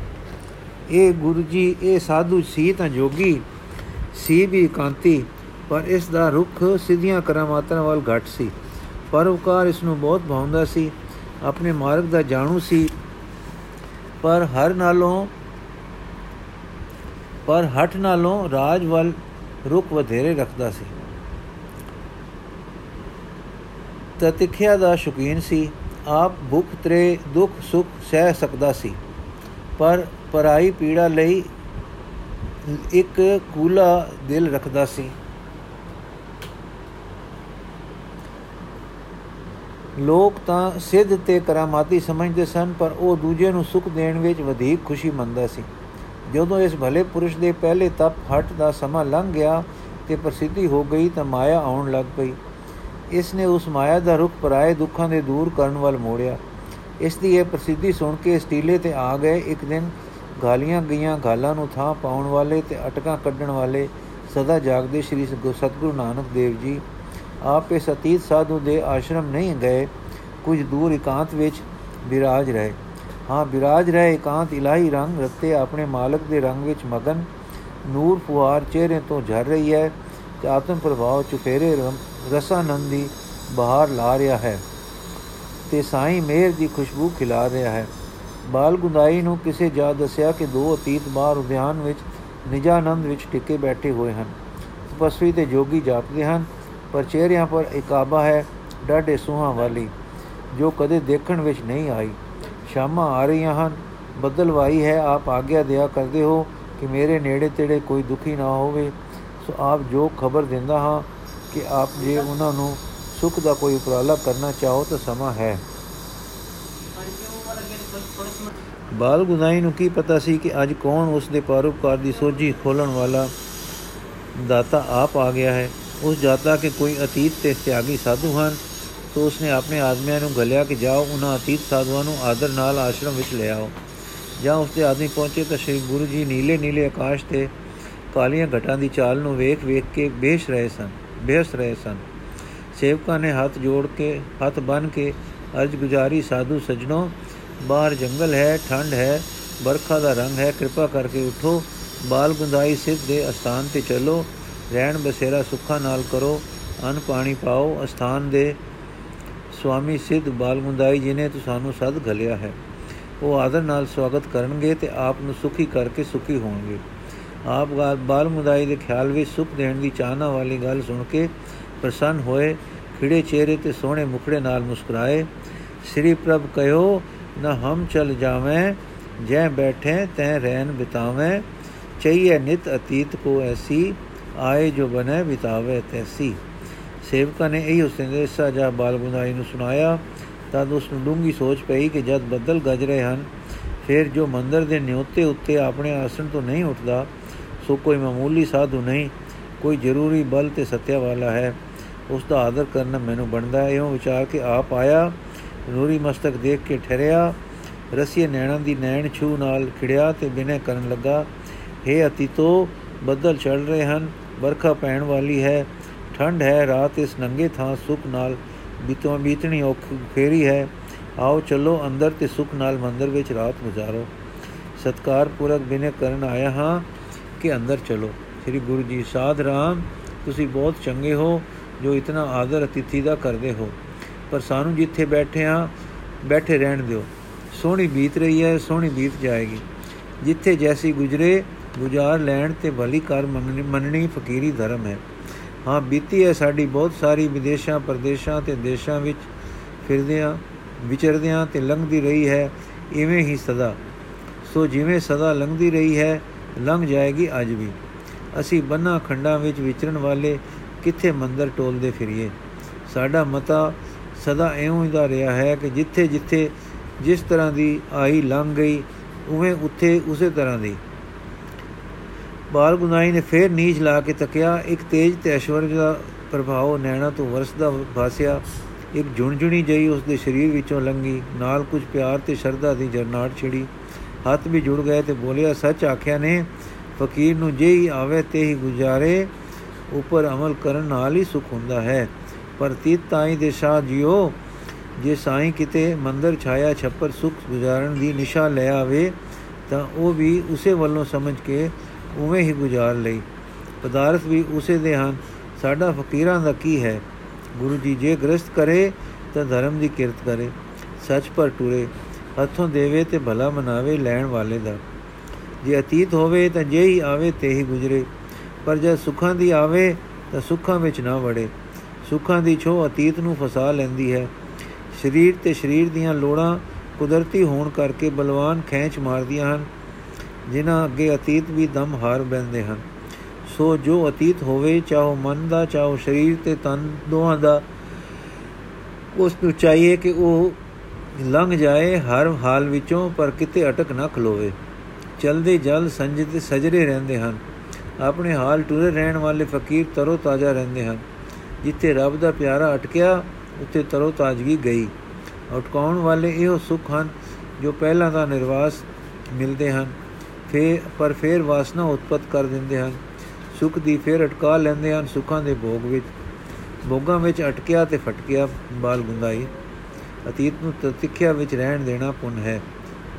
[0.90, 3.42] ਇਹ ਗੁਰੂ ਜੀ, ਇਹ ਸਾਧੂ ਸੀ ਤਾਂ ਜੋਗੀ,
[4.16, 5.26] ਸੀ ਵੀ ਕਾਂਤੀ,
[5.70, 8.52] ਪਰ ਇਸ ਦਾ ਰੁਖ ਸਿੱਧੀਆਂ ਕਰਾਮਾਤਾਂ ਵੱਲ ਘਟ ਸੀ।
[9.12, 10.92] ਪਰਉਕਾਰ ਇਸ ਨੂੰ ਬਹੁਤ ਭਾਉਂਦਾ ਸੀ,
[11.44, 12.90] ਆਪਣੇ ਮਾਰਗ ਦਾ ਜਾਣੂ ਸੀ।
[14.22, 15.28] ਪਰ ਹਰ ਨਾਲੋਂ
[17.48, 19.12] ਪਰ ਹਟ ਨਾਲੋਂ ਰਾਜ ਵੱਲ
[19.70, 20.86] ਰੁਕ ਵਧੇਰੇ ਰੱਖਦਾ ਸੀ।
[24.20, 25.70] ਤਤਿਖਿਆ ਦਾ ਸ਼ੁਕੀਨ ਸੀ।
[26.08, 28.94] ਆਪ ਭੁੱਖ, ਤਰੇ, ਦੁੱਖ, ਸੁਖ ਸਹਿ ਸਕਦਾ ਸੀ।
[29.80, 31.44] ਪਰ ਪਰਾਈ ਪੀੜਾ ਲਈ
[32.94, 35.10] ਇੱਕ ਕੂਲਾ ਦਿਲ ਰੱਖਦਾ ਸੀ।
[40.00, 44.86] ਲੋਕ ਤਾਂ ਸਿੱਧ ਤੇ ਕਰਾਮਾਤੀ ਸਮਝਦੇ ਸਨ, ਪਰ ਉਹ ਦੂਜੇ ਨੂੰ ਸੁਖ ਦੇਣ ਵਿੱਚ ਵਧੇਕ
[44.86, 45.64] ਖੁਸ਼ੀ ਮੰਨਦਾ ਸੀ।
[46.34, 49.64] ਜਦੋਂ ਇਸ ਭਲੇ ਪੁਰਸ਼ ਦੇ ਪਹਿਲੇ ਤਪ ਹਟ ਦਾ ਸਮਾਂ ਲੰਘ ਗਿਆ
[50.08, 52.34] ਤੇ ਪ੍ਰਸਿੱਧੀ ਹੋ ਗਈ ਤਾਂ ਮਾਇਆ ਆਉਣ ਲੱਗ ਪਈ।
[53.12, 56.38] ਇਸ ਨੇ ਉਸ ਮਾਇਆ ਦਾ ਰੁਖ ਪਰਾਏ ਦੁੱਖਾਂ ਦੇ ਦੂਰ ਕਰਨ ਵੱਲ ਮੋੜਿਆ।
[57.02, 59.90] ਇਸ ਦੀ ਇਹ ਪ੍ਰਸਿੱਧੀ ਸੁਣ ਕੇ ਸਟੀਲੇ ਤੇ ਆ ਗਏ। ਇੱਕ ਦਿਨ
[60.44, 63.88] ਗਾਲੀਆਂ ਗਈਆਂ ਗਾਲਾਂ ਨੂੰ ਥਾਂ ਪਾਉਣ ਵਾਲੇ ਤੇ ਅਟਕਾਂ ਕੱਢਣ ਵਾਲੇ
[64.34, 66.80] ਸਦਾ ਜਾਗਦੇ ਸ੍ਰੀ ਸਤਗੁਰੂ ਨਾਨਕ ਦੇਵ ਜੀ
[67.46, 69.88] ਆਪ ਇਸ ਅਤੀਤ ਸਾਧੂ ਦੇ ਆਸ਼ਰਮ ਨਹੀਂ ਗਏ।
[70.46, 71.56] ਕੁਝ ਦੂਰ ਇਕਾਂਤ ਵਿੱਚ
[72.08, 72.74] ਬਿਰਾਜ ਰਹੇ।
[73.30, 77.24] ਹਾਂ, ਬਿਰਾਜ ਰਹੇ ਇਕਾਂਤ ਇਲਾਹੀ ਰੰਗ ਰਤੇ ਆਪਣੇ ਮਾਲਕ ਦੇ ਰੰਗ ਵਿੱਚ ਮਗਨ।
[77.88, 79.92] ਨੂਰ ਫੁਹਾਰ ਚਿਹਰੇ ਤੋਂ ਝਰ ਰਹੀ ਹੈ।
[80.42, 81.76] ਤੇ ਆਤਮ ਪ੍ਰਭਾਵ ਚੁਫੇਰੇ
[82.34, 83.08] ਰਸਾਨੰਦੀ
[83.52, 84.58] ਬਾਹਰ ਲਾ ਰਿਹਾ ਹੈ
[85.72, 87.86] ਤੇ ਸਾਈਂ ਮੇਰ ਦੀ ਖੁਸ਼ਬੂ ਖਿਲਾ ਰਿਹਾ ਹੈ।
[88.50, 92.00] ਬਾਲ ਗੁੰਦਾਈ ਨੂੰ ਕਿਸੇ ਜਾ ਦੱਸਿਆ ਕਿ ਦੋ ਅਤੀਤ ਬਾਹਰ ਉਦਿਆਨ ਵਿੱਚ
[92.48, 94.26] ਨਿਜਾਨੰਦ ਵਿੱਚ ਟਿੱਕੇ ਬੈਠੇ ਹੋਏ ਹਨ।
[94.92, 96.46] ਤਪਸਵੀ ਤੇ ਜੋਗੀ ਜਾਪਦੇ ਹਨ,
[96.94, 98.46] ਪਰ ਚਿਹਰਿਆਂ ਪਰ ਇਕਾਬਾ ਹੈ,
[98.88, 99.88] ਡਾਢੇ ਸੁਹਾਂ ਵਾਲੀ,
[100.60, 102.10] ਜੋ ਕਦੇ ਦੇਖਣ ਵਿੱਚ ਨਹੀਂ ਆਈ।
[102.74, 103.76] ਸ਼ਾਮਾਂ ਆ ਰਹੀਆਂ ਹਨ।
[104.18, 106.46] ਬਦਲਵਾਈ ਹੈ, ਆਪ ਆਗਿਆ ਦਿਆ ਕਰਦੇ ਹੋ
[106.80, 108.92] ਕਿ ਮੇਰੇ ਨੇੜੇ ਤੇੜੇ ਕੋਈ ਦੁਖੀ ਨਾ ਹੋਵੇ।
[109.48, 111.02] ਸੋ ਆਪ ਜੋ ਖਬਰ ਦਿੰਦਾ ਹਾਂ
[111.54, 112.78] ਕਿ ਆਪ ਜੇ ਉਹਨਾਂ ਨੂੰ
[113.22, 115.60] ਸੁਖ ਦਾ ਕੋਈ ਉਪਰਾਲਾ ਕਰਨਾ ਚਾਹੋ ਤਾਂ ਸਮਾਂ ਹੈ।
[118.94, 122.88] ਬਾਲ ਗੁਨਾਈ ਨੂੰ ਕੀ ਪਤਾ ਸੀ ਕਿ ਅੱਜ ਕੌਣ ਉਸ ਦੇ ਪਰਉਪਕਾਰ ਦੀ ਸੋਝੀ ਖੋਲਣ
[122.88, 123.28] ਵਾਲਾ
[124.48, 125.70] ਦਾਤਾ ਆਪ ਆ ਗਿਆ ਹੈ।
[126.04, 128.56] ਉਸ ਜਾਤਾ ਕਿ ਕੋਈ ਅਤੀਤ ਤੇ ਤਿਆਗੀ ਸਾਧੂ ਹਨ।
[129.18, 133.16] ਤੋ ਉਸਨੇ ਆਪਣੇ ਆਦਮੀਆਂ ਨੂੰ ਗਲਿਆ ਕਿ ਜਾਓ, ਉਹਨਾਂ ਅਤੀਤ ਸਾਧੂਆਂ ਨੂੰ ਆਦਰ ਨਾਲ ਆਸ਼ਰਮ
[133.16, 133.70] ਵਿੱਚ ਲੈ ਆਓ।
[134.44, 137.48] ਜਾਂ ਉਸਦੇ ਆਦਮੀ ਪਹੁੰਚੇ ਤਾਂ ਸ੍ਰੀ ਗੁਰੂ ਜੀ ਨੀਲੇ ਨੀਲੇ ਆਕਾਸ਼ ਤੇ
[138.16, 140.90] ਕਾਲੀਆਂ ਘਟਾਂ ਦੀ ਚਾਲ ਨੂੰ ਵੇਖ ਵੇਖ ਕੇ ਬੇਸ਼ ਰਹੇ ਸਨ,
[141.24, 141.96] ਬੇਹਸ ਰਹੇ ਸਨ।
[142.80, 145.14] ਸੇਵਕਾਂ ਨੇ ਹੱਥ ਜੋੜ ਕੇ, ਹੱਥ ਬੰਨ ਕੇ
[145.62, 147.10] ਅਰਜ ਗੁਜ਼ਾਰੀ, ਸਾਧੂ ਸਜਣੋ,
[147.64, 149.22] ਬਾਹਰ ਜੰਗਲ ਹੈ, ਠੰਡ ਹੈ
[149.64, 151.62] ਬਰਖਾ ਦਾ ਰੰਗ ਹੈ, ਕਿਰਪਾ ਕਰਕੇ ਉਠੋ,
[152.06, 154.24] ਬਾਲ ਗੁੰਦਾਈ ਸਿੱਧ ਦੇ ਅਸਥਾਨ ਤੇ ਚਲੋ,
[154.74, 156.42] ਰਹਿਣ ਬਸੇਰਾ ਸੁੱਖਾ ਨਾਲ ਕਰੋ,
[156.90, 158.56] ਅਨ ਪਾਣੀ ਪਾਓ, ਅਸਥਾਨ ਦੇ
[159.64, 162.52] ਸਵਾਮੀ ਸਿੱਧ ਬਾਲ ਗੁੰਦਾਈ ਜੀ ਨੇ ਤੁਹਾਨੂੰ ਸਦ ਘਲਿਆ ਹੈ।
[163.24, 166.78] ਉਹ ਆਦਰ ਨਾਲ ਸਵਾਗਤ ਕਰਨਗੇ ਤੇ ਆਪ ਨੂੰ ਸੁਖੀ ਕਰਕੇ ਸੁਖੀ ਹੋਣਗੇ।
[167.46, 171.30] ਆਪ ਬਾਲ ਮੁਦਾਈ ਦੇ ਖਿਆਲ ਵਿੱਚ ਸੁਖ ਦੇਣ ਦੀ ਚਾਹਨਾ ਵਾਲੀ ਗੱਲ ਸੁਣ ਕੇ
[171.82, 172.56] ਪ੍ਰਸੰਨ ਹੋਏ,
[173.00, 175.26] ਖਿੜੇ ਚਿਹਰੇ ਤੇ ਸੋਹਣੇ ਮੁਖੜੇ ਨਾਲ ਮੁਸਕਰਾਏ,
[175.94, 177.02] ਸ੍ਰੀ ਪ੍ਰਭ ਕਹਿਓ,
[177.40, 178.74] ਨਾ ਹਮ ਚਲ ਜਾਵੇਂ,
[179.28, 181.42] ਜੈ ਬੈਠੇ ਤੈ ਰਹਿਨ ਬਿਤਾਵੇਂ
[182.02, 183.94] ਚਾਹੀਏ ਨਿਤ ਅਤੀਤ ਕੋ ਐਸੀ,
[184.38, 186.34] ਆਏ ਜੋ ਬਨੇ ਬਿਤਾਵੇ ਤੈਸੀ।
[187.12, 189.98] ਸੇਵਕਾਂ ਨੇ ਇਹ ਸੰਦੇਸ਼ਾ ਜਾ ਬਾਲਗੁਨਾਈ ਨੂੰ ਸੁਣਾਇਆ
[190.54, 193.24] ਤਦ ਉਸ ਨੂੰ ਡੂੰਗੀ ਸੋਚ ਪਈ ਕਿ ਜਦ ਬੱਦਲ ਗਜ ਰਹੇ ਹਨ,
[193.88, 197.06] ਫਿਰ ਜੋ ਮੰਦਰ ਦੇ ਨਿਉਤੇ ਉੱਤੇ ਆਪਣੇ ਆਸਣ ਤੋਂ ਨਹੀਂ ਉੱਠਦਾ,
[197.68, 199.10] ਸੋ ਕੋਈ ਮਾਮੂਲੀ ਸਾਧੂ ਨਹੀਂ,
[199.62, 201.54] ਕੋਈ ਜ਼ਰੂਰੀ ਬਲ ਤੇ ਸਤਿਆ ਵਾਲਾ ਹੈ।
[202.12, 205.12] ਉਸ ਦਾ ਆਦਰ ਕਰਨਾ ਮੈਨੂੰ ਬਣਦਾ ਹੈ। ਇਹੋ ਵਿਚਾਰ ਕੇ ਆਪ ਆਇਆ,
[205.70, 207.34] ਨੂਰੀ ਮਸਤਕ ਦੇਖ ਕੇ ਠਹਿਰਿਆ,
[207.94, 211.26] ਰਸੀਏ ਨੈਣਾਂ ਦੀ ਨੈਣ ਛੂ ਨਾਲ ਖਿੜਿਆ ਤੇ ਬਿਨੇ ਕਰਨ ਲੱਗਾ
[211.88, 212.68] हे ਅਤੀਤੋ,
[213.04, 214.08] ਬੱਦਲ ਚੜ ਰਹੇ ਹਨ,
[214.40, 215.66] ਵਰਖਾ ਪੈਣ ਵਾਲੀ ਹੈ
[216.20, 218.36] ਠੰਡ ਹੈ, ਰਾਤ ਇਸ ਨੰਗੇ ਥਾਂ ਸੁਖ ਨਾਲ
[218.82, 220.68] ਬੀਤੋਂ, ਬੀਤਣੀ ਔਖੀ ਫੇਰੀ ਹੈ।
[221.20, 224.06] ਆਓ ਚਲੋ ਅੰਦਰ ਤੇ ਸੁਖ ਨਾਲ ਮੰਦਰ ਵਿੱਚ ਰਾਤ ਗੁਜ਼ਾਰੋ।
[224.84, 226.82] ਸਤਕਾਰ ਪੂਰਕ ਬਿਨੇ ਕਰਨ ਆਇਆ ਹਾਂ
[227.42, 228.10] ਕਿ ਅੰਦਰ ਚਲੋ।
[228.44, 229.82] ਸ੍ਰੀ ਗੁਰੂ ਜੀ, ਸਾਧ ਰਾਮ,
[230.26, 231.42] ਤੁਸੀਂ ਬਹੁਤ ਚੰਗੇ ਹੋ
[231.84, 233.70] ਜੋ ਇਤਨਾ ਆਦਰ ਅਤਿਥੀ ਦਾ ਕਰਦੇ ਹੋ।
[234.32, 235.68] ਪਰ ਸਾਨੂੰ ਜਿੱਥੇ ਬੈਠੇ ਆ
[236.26, 237.04] ਬੈਠੇ ਰਹਿਣ ਦਿਓ।
[237.54, 239.58] ਸੋਹਣੀ ਬੀਤ ਰਹੀ ਹੈ, ਸੋਹਣੀ ਬੀਤ ਜਾਏਗੀ।
[240.24, 241.44] ਜਿੱਥੇ ਜੈਸੀ ਗੁਜਰੇ,
[241.80, 244.98] ਗੁਜ਼ਾਰ ਲੈਣ ਤੇ ਭਲੀ ਕਰ ਮੰਨਣੀ ਫਕੀਰੀ ਧਰਮ ਹੈ।
[245.68, 249.18] ਹਾਂ, ਬੀਤੀ ਹੈ ਸਾਡੀ ਬਹੁਤ ਸਾਰੀ ਵਿਦੇਸ਼ਾਂ, ਪਰਦੇਸ਼ਾਂ ਤੇ ਦੇਸ਼ਾਂ ਵਿੱਚ
[249.88, 250.38] ਫਿਰਦਿਆਂ,
[250.86, 252.52] ਵਿਚਰਦਿਆਂ ਤੇ ਲੰਘਦੀ ਰਹੀ ਹੈ,
[252.94, 253.76] ਇਵੇਂ ਹੀ ਸਦਾ।
[254.54, 256.22] ਸੋ ਜਿਵੇਂ ਸਦਾ ਲੰਘਦੀ ਰਹੀ ਹੈ,
[256.60, 257.68] ਲੰਘ ਜਾਏਗੀ ਅੱਜ ਵੀ।
[258.40, 260.40] ਅਸੀਂ ਬੰਨਾ ਖੰਡਾਂ ਵਿੱਚ ਵਿਚਰਨ ਵਾਲੇ
[260.84, 262.30] ਕਿੱਥੇ ਮੰਦਰ ਟੋਲਦੇ ਫਿਰੀਏ?
[262.94, 263.74] ਸਾਡਾ ਮਤਾ
[264.26, 266.50] ਸਦਾ ਐਉਂ ਹੀ ਦਾ ਰਿਹਾ ਹੈ ਕਿ ਜਿੱਥੇ ਜਿੱਥੇ
[267.02, 268.84] ਜਿਸ ਤਰ੍ਹਾਂ ਦੀ ਆਈ ਲੰਘ ਗਈ,
[269.28, 270.76] ਉਵੇਂ ਉੱਥੇ ਉਸੇ ਤਰ੍ਹਾਂ ਦੀ।
[272.54, 276.00] ਬਾਲ ਗੁਨਾਈ ਨੇ ਫੇਰ ਨੀਚ ਲਾ ਕੇ ਤੱਕਿਆ। ਇੱਕ ਤੇਜ ਤੇ ਐਸ਼ਵਰਜ ਦਾ
[276.32, 278.40] ਪ੍ਰਭਾਵ ਨੈਣਾ ਤੋਂ ਵਰਸਦਾ ਭਾਸਿਆ
[278.96, 283.32] ਇੱਕ ਝੁਣਝੁਣੀ ਜਈ ਉਸ ਦੇ ਸਰੀਰ ਵਿੱਚੋਂ ਲੰਗੀ ਨਾਲ ਕੁਝ ਪਿਆਰ ਤੇ ਸ਼ਰਧਾ ਦੀ ਜਰਨਾਟ
[283.38, 283.66] ਛਿੜੀ।
[284.34, 286.44] ਹੱਥ ਵੀ ਜੁੜ ਗਏ ਤੇ ਬੋਲਿਆ, ਸੱਚ ਆਖਿਆ ਨੇ,
[287.00, 289.28] ਫਕੀਰ ਨੂੰ ਜੇ ਹੀ ਆਵੇ ਤੇ ਹੀ ਗੁਜ਼ਾਰੇ
[289.94, 292.08] ਉੱਪਰ ਅਮਲ ਕਰਨ ਨਾਲ ਹੀ ਸੁਖ ਹੁੰਦਾ ਹੈ।
[292.60, 294.32] ਪਰ ਤੀਤ ਤਾਈ ਦੇ ਸ਼ਾਹ ਜਿਓ,
[295.04, 299.12] ਜੇ ਸਾਈਂ ਕਿਤੇ ਮੰਦਰ ਛਾਇਆ ਛੱਪਰ ਸੁਖ ਗੁਜ਼ਾਰਨ ਦੀ ਨਿਸ਼ਾ ਲੈ ਆਵੇ,
[299.70, 301.70] ਤਾਂ ਉਹ ਵੀ ਉਸੇ ਵੱਲੋਂ ਸਮਝ ਕੇ
[302.18, 303.22] ਉਵੇਂ ਹੀ ਗੁਜ਼ਾਰ ਲਈ।
[303.84, 305.16] ਪਦਾਰਥ ਵੀ ਉਸੇ ਦੇ ਹਨ।
[305.62, 307.02] ਸਾਡਾ ਫਕੀਰਾਂ ਦਾ ਕੀ ਹੈ?
[307.58, 308.92] ਗੁਰੂ ਜੀ ਜੇ ਗ੍ਰਸਤ ਕਰੇ
[309.34, 310.50] ਤਾਂ ਧਰਮ ਦੀ ਕਿਰਤ ਕਰੇ।
[311.08, 311.88] ਸੱਚ ਪਰ ਟੁਰੇ,
[312.42, 314.76] ਹੱਥੋਂ ਦੇਵੇ ਤੇ ਭਲਾ ਮਨਾਵੇ ਲੈਣ ਵਾਲੇ ਦਾ।
[315.66, 318.04] ਜੇ ਅਤੀਤ ਹੋਵੇ ਤਾਂ ਜੇ ਹੀ ਆਵੇ ਤੇ ਹੀ ਗੁਜਰੇ।
[318.66, 319.96] ਪਰ ਜੇ ਸੁੱਖਾਂ ਦੀ ਆਵੇ
[320.32, 321.48] ਤਾਂ ਸੁੱਖਾਂ ਵਿੱਚ ਨਾ ਵੜੇ।
[322.10, 324.28] ਸੁੱਖਾਂ ਦੀ ਛੋ ਅਤੀਤ ਨੂੰ ਫਸਾ ਲੈਂਦੀ ਹੈ।
[325.04, 326.60] ਸਰੀਰ ਤੇ ਸਰੀਰ ਦੀਆਂ ਲੋੜਾਂ
[327.00, 329.66] ਕੁਦਰਤੀ ਹੋਣ ਕਰਕੇ ਬਲਵਾਨ ਖੈਂਚ ਮਾਰਦੀਆਂ ਹਨ।
[330.52, 332.78] ਜਿਨ੍ਹਾਂ ਅੱਗੇ ਅਤੀਤ ਵੀ ਦਮ ਹਾਰ ਬੈੰਦੇ ਹਨ।
[333.58, 337.62] ਸੋ ਜੋ ਅਤੀਤ ਹੋਵੇ, ਚਾਹੋ ਮਨ ਦਾ, ਚਾਹੋ ਸਰੀਰ ਤੇ, ਤਨ ਦੋਹਾਂ ਦਾ,
[339.18, 340.52] ਉਸ ਨੂੰ ਚਾਹੀਏ ਕਿ ਉਹ
[341.22, 344.52] ਲੰਘ ਜਾਏ ਹਰ ਹਾਲ ਵਿੱਚੋਂ, ਪਰ ਕਿਤੇ ਅਟਕ ਨਾ ਖਲੋਵੇ।
[345.20, 347.38] ਚਲਦੇ ਜਲ ਸੰਜਿਤ ਸਜਰੇ ਰਹਿੰਦੇ ਹਨ।
[348.00, 350.98] ਆਪਣੇ ਹਾਲ ਟੁਰੇ ਰਹਿਣ ਵਾਲੇ ਫਕੀਰ ਤਰੋ ਤਾਜ਼ਾ ਰਹਿੰਦੇ ਹਨ।
[351.64, 353.24] ਜਿੱਥੇ ਰੱਬ ਦਾ ਪਿਆਰਾ ਅਟਕਿਆ,
[353.62, 354.88] ਉੱਥੇ ਤਰੋ ਤਾਜ਼ਗੀ ਗਈ।
[355.58, 357.08] ਅਟਕਾਉਣ ਵਾਲੇ ਇਹੋ ਸੁਖ ਹਨ,
[357.62, 358.74] ਜੋ ਪਹਿਲਾਂ ਦਾ ਨਿਰਵਾਸ
[359.34, 359.88] ਮਿਲਦੇ ਹਨ।
[360.52, 362.92] ਫੇ ਪਰ ਫੇਰ ਵਾਸਨਾ ਉਤਪਤ ਕਰ ਦਿੰਦੇ ਹਨ।
[363.60, 366.06] ਸੁਖ ਦੀ ਫਿਰ ਅਟਕਾ ਲੈਂਦੇ ਹਨ ਸੁਖਾਂ ਦੇ ਭੋਗ ਵਿੱਚ।
[366.90, 369.46] ਭੋਗਾਂ ਵਿੱਚ ਅਟਕਿਆ ਤੇ ਫਟਕਿਆ ਬਾਲ ਗੁੰਦਾਈ।
[370.30, 372.62] ਅਤੀਤ ਨੂੰ ਤਤਿਖਿਆ ਵਿੱਚ ਰਹਿਣ ਦੇਣਾ ਪੁੰਨ ਹੈ।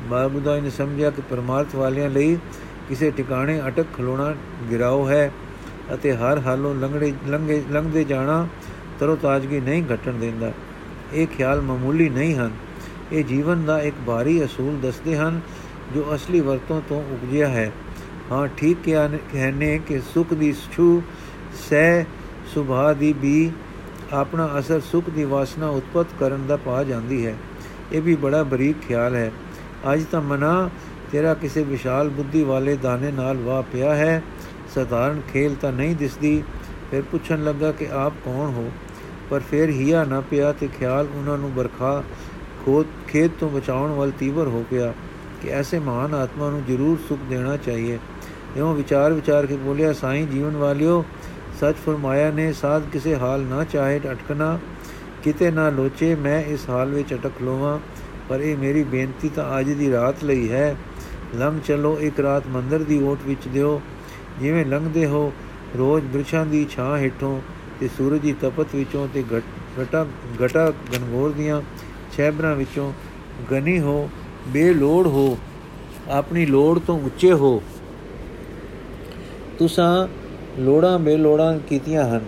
[0.09, 2.37] ਬਾਲ ਗੁੰਦਾਈ ਨੇ ਸਮਝਿਆ ਕਿ ਪਰਮਾਰਥ ਵਾਲਿਆਂ ਲਈ
[2.89, 4.35] ਕਿਸੇ ਟਿਕਾਣੇ ਅਟਕ ਖਲੋਣਾ
[4.71, 5.31] ਗਿਰਾਓ ਹੈ
[5.93, 8.47] ਅਤੇ ਹਰ ਹਾਲੋਂ ਲੰਘੜੇ, ਲੰਘੇ, ਲੰਘਦੇ ਜਾਣਾ
[8.99, 10.51] ਤਰੋ ਤਾਜ਼ਗੀ ਨਹੀਂ ਘਟਣ ਦਿੰਦਾ।
[11.13, 12.51] ਇਹ ਖਿਆਲ ਮਾਮੂਲੀ ਨਹੀਂ ਹਨ।
[13.11, 15.41] ਇਹ ਜੀਵਨ ਦਾ ਇੱਕ ਭਾਰੀ ਅਸੂਲ ਦੱਸਦੇ ਹਨ
[15.93, 17.71] ਜੋ ਅਸਲੀ ਵਰਤੋਂ ਤੋਂ ਉਪਜਿਆ ਹੈ।
[18.31, 21.01] ਹਾਂ, ਠੀਕ ਕਿਹਾ ਕਹਨੇ ਕਿ ਸੁਖ ਦੀ ਛੂ,
[21.69, 22.03] ਸਹਿ
[22.53, 23.51] ਸੁਭਾ ਦੀ ਵੀ
[24.13, 27.35] ਆਪਣਾ ਅਸਰ ਸੁਖ ਦੀ ਵਾਸਨਾ ਉਤਪਤ ਕਰਨ ਦਾ ਪਾ ਜਾਂਦੀ ਹੈ।
[27.93, 29.31] ਇਹ ਵੀ ਬੜਾ ਬਰੀਕ ਖਿਆਲ ਹੈ।
[29.93, 30.69] ਅੱਜ ਤਾਂ ਮਨਾ,
[31.11, 34.23] ਤੇਰਾ ਕਿਸੇ ਵਿਸ਼ਾਲ ਬੁੱਧੀ ਵਾਲੇ ਦਾਣੇ ਨਾਲ ਵਾਹ ਪਿਆ ਹੈ।
[34.75, 36.43] ਸਧਾਰਨ ਖੇਲ ਤਾਂ ਨਹੀਂ ਦਿਸਦੀ।
[36.91, 38.71] ਫਿਰ ਪੁੱਛਣ ਲੱਗਾ ਕਿ ਆਪ ਕੌਣ ਹੋ?
[39.29, 42.03] ਪਰ ਫਿਰ ਹੀਆ ਨਾ ਪਿਆ ਤੇ ਖਿਆਲ ਉਹਨਾਂ ਨੂੰ ਬਰਖਾ
[42.65, 44.93] ਖੋਤ ਖੇਤ ਤੋਂ ਬਚਾਉਣ ਵੱਲ ਤੀਵਰ ਹੋ ਪਿਆ
[45.41, 47.99] ਕਿ ਐਸੇ ਮਹਾਨ ਆਤਮਾ ਨੂੰ ਜ਼ਰੂਰ ਸੁਖ ਦੇਣਾ ਚਾਹੀਏ।
[48.57, 51.05] ਇਉਂ ਵਿਚਾਰ ਵਿਚਾਰ ਕੇ ਬੋਲਿਆ, ਸਾਈਂ ਜੀਵਨ ਵਾਲਿਓ,
[51.59, 54.59] ਸੱਚ ਫਰਮਾਇਆ ਨੇ, ਸਾਧ ਕਿਸੇ ਹਾਲ ਨਾ ਚਾਹੇ ਅਟਕਣਾ
[55.23, 57.79] ਕਿਤੇ ਨਾ ਲੋਚੇ, ਮੈਂ ਇਸ ਹਾਲ ਵਿੱਚ ਅਟਕ ਲੋਵਾਂ।
[58.29, 60.75] ਪਰ ਇਹ ਮੇਰੀ ਬੇਨਤੀ ਤਾਂ ਅੱਜ ਦੀ ਰਾਤ ਲਈ ਹੈ।
[61.35, 63.81] ਲੰਘ ਚਲੋ, ਇੱਕ ਰਾਤ ਮੰਦਰ ਦੀ ਓਟ ਵਿੱਚ ਦਿਓ।
[64.39, 65.33] ਜਿਵੇਂ ਲੰਘਦੇ ਹੋ,
[65.77, 67.41] ਰੋਜ਼ ਬ੍ਰਿਛਾਂ ਦੀ ਛਾਂ ਹੇਠੋਂ
[67.79, 69.23] ਤੇ ਸੂਰਜ ਦੀ ਤਪਤ ਵਿੱਚੋਂ ਤੇ
[69.79, 70.05] ਘਟਾ
[70.45, 71.61] ਘਟਾ ਗਨਗੋਰ ਦੀਆਂ
[72.17, 72.93] ਛੈਬਰਾਂ ਵਿੱਚੋਂ
[73.51, 74.09] ਗਨੀ ਹੋ
[74.47, 75.37] ਬੇਲੋੜ ਹੋ,
[76.09, 77.61] ਆਪਣੀ ਲੋੜ ਤੋਂ ਉੱਚੇ ਹੋ।
[79.59, 80.07] ਤੁਸਾਂ
[80.59, 82.21] ਲੋੜਾਂ ਬੇਲੋੜਾਂ ਕੀਤੀਆਂ ਹਨ,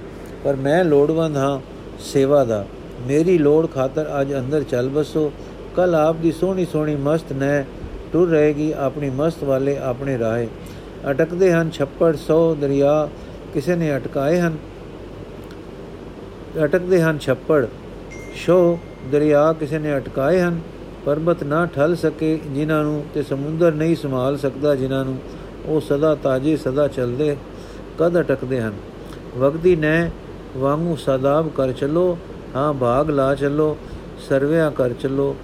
[0.43, 1.59] ਪਰ ਮੈਂ ਲੋੜਵੰਦ ਹਾਂ
[1.99, 2.65] ਸੇਵਾ ਦਾ।
[3.07, 5.31] ਮੇਰੀ ਲੋੜ ਖਾਤਰ ਅੱਜ ਅੰਦਰ ਚੱਲ ਬਸੋ।
[5.75, 7.63] ਕੱਲ ਆਪ ਦੀ ਸੋਹਣੀ ਸੋਹਣੀ ਮਸਤ ਨੈ
[8.13, 10.47] ਟੁਰ ਰਹੇਗੀ, ਆਪਣੀ ਮਸਤ ਵਾਲੇ ਆਪਣੇ ਰਾਹੇ।
[11.09, 13.09] ਅਟਕਦੇ ਹਨ ਛੱਪੜ, ਸੌ, ਦਰਿਆ,
[13.53, 14.57] ਕਿਸੇ ਨੇ ਅਟਕਾਏ ਹਨ।
[16.63, 17.65] ਅਟਕਦੇ ਹਨ ਛੱਪੜ,
[18.35, 18.79] ਸ਼ੋ,
[19.11, 20.59] ਦਰਿਆ, ਕਿਸੇ ਨੇ ਅਟਕਾਏ ਹਨ।
[21.05, 25.17] ਪਰਬਤ ਨਾ ਠਲ ਸਕੇ ਜਿਨ੍ਹਾਂ ਨੂੰ ਤੇ ਸਮੁੰਦਰ ਨਹੀਂ ਸੰਭਾਲ ਸਕਦਾ, ਜਿਨ੍ਹਾਂ ਨੂੰ
[25.65, 27.35] ਉਹ ਸਦਾ ਤਾਜੇ, ਸਦਾ ਚੱਲਦੇ
[27.99, 28.73] ਕਦ ਅਟਕਦੇ ਹਨ।
[29.37, 30.09] ਵਗਦੀ ਨੈ
[30.57, 32.17] ਵਾਂਗੂ ਸਦਾਬ ਕਰ ਚੱਲੋ,
[32.55, 33.77] ਹਾਂ ਭਾਗ ਲਾ ਚੱਲੋ,
[34.29, 35.35] ਸਰਵਿਆ ਕਰ ਚੱਲੋ,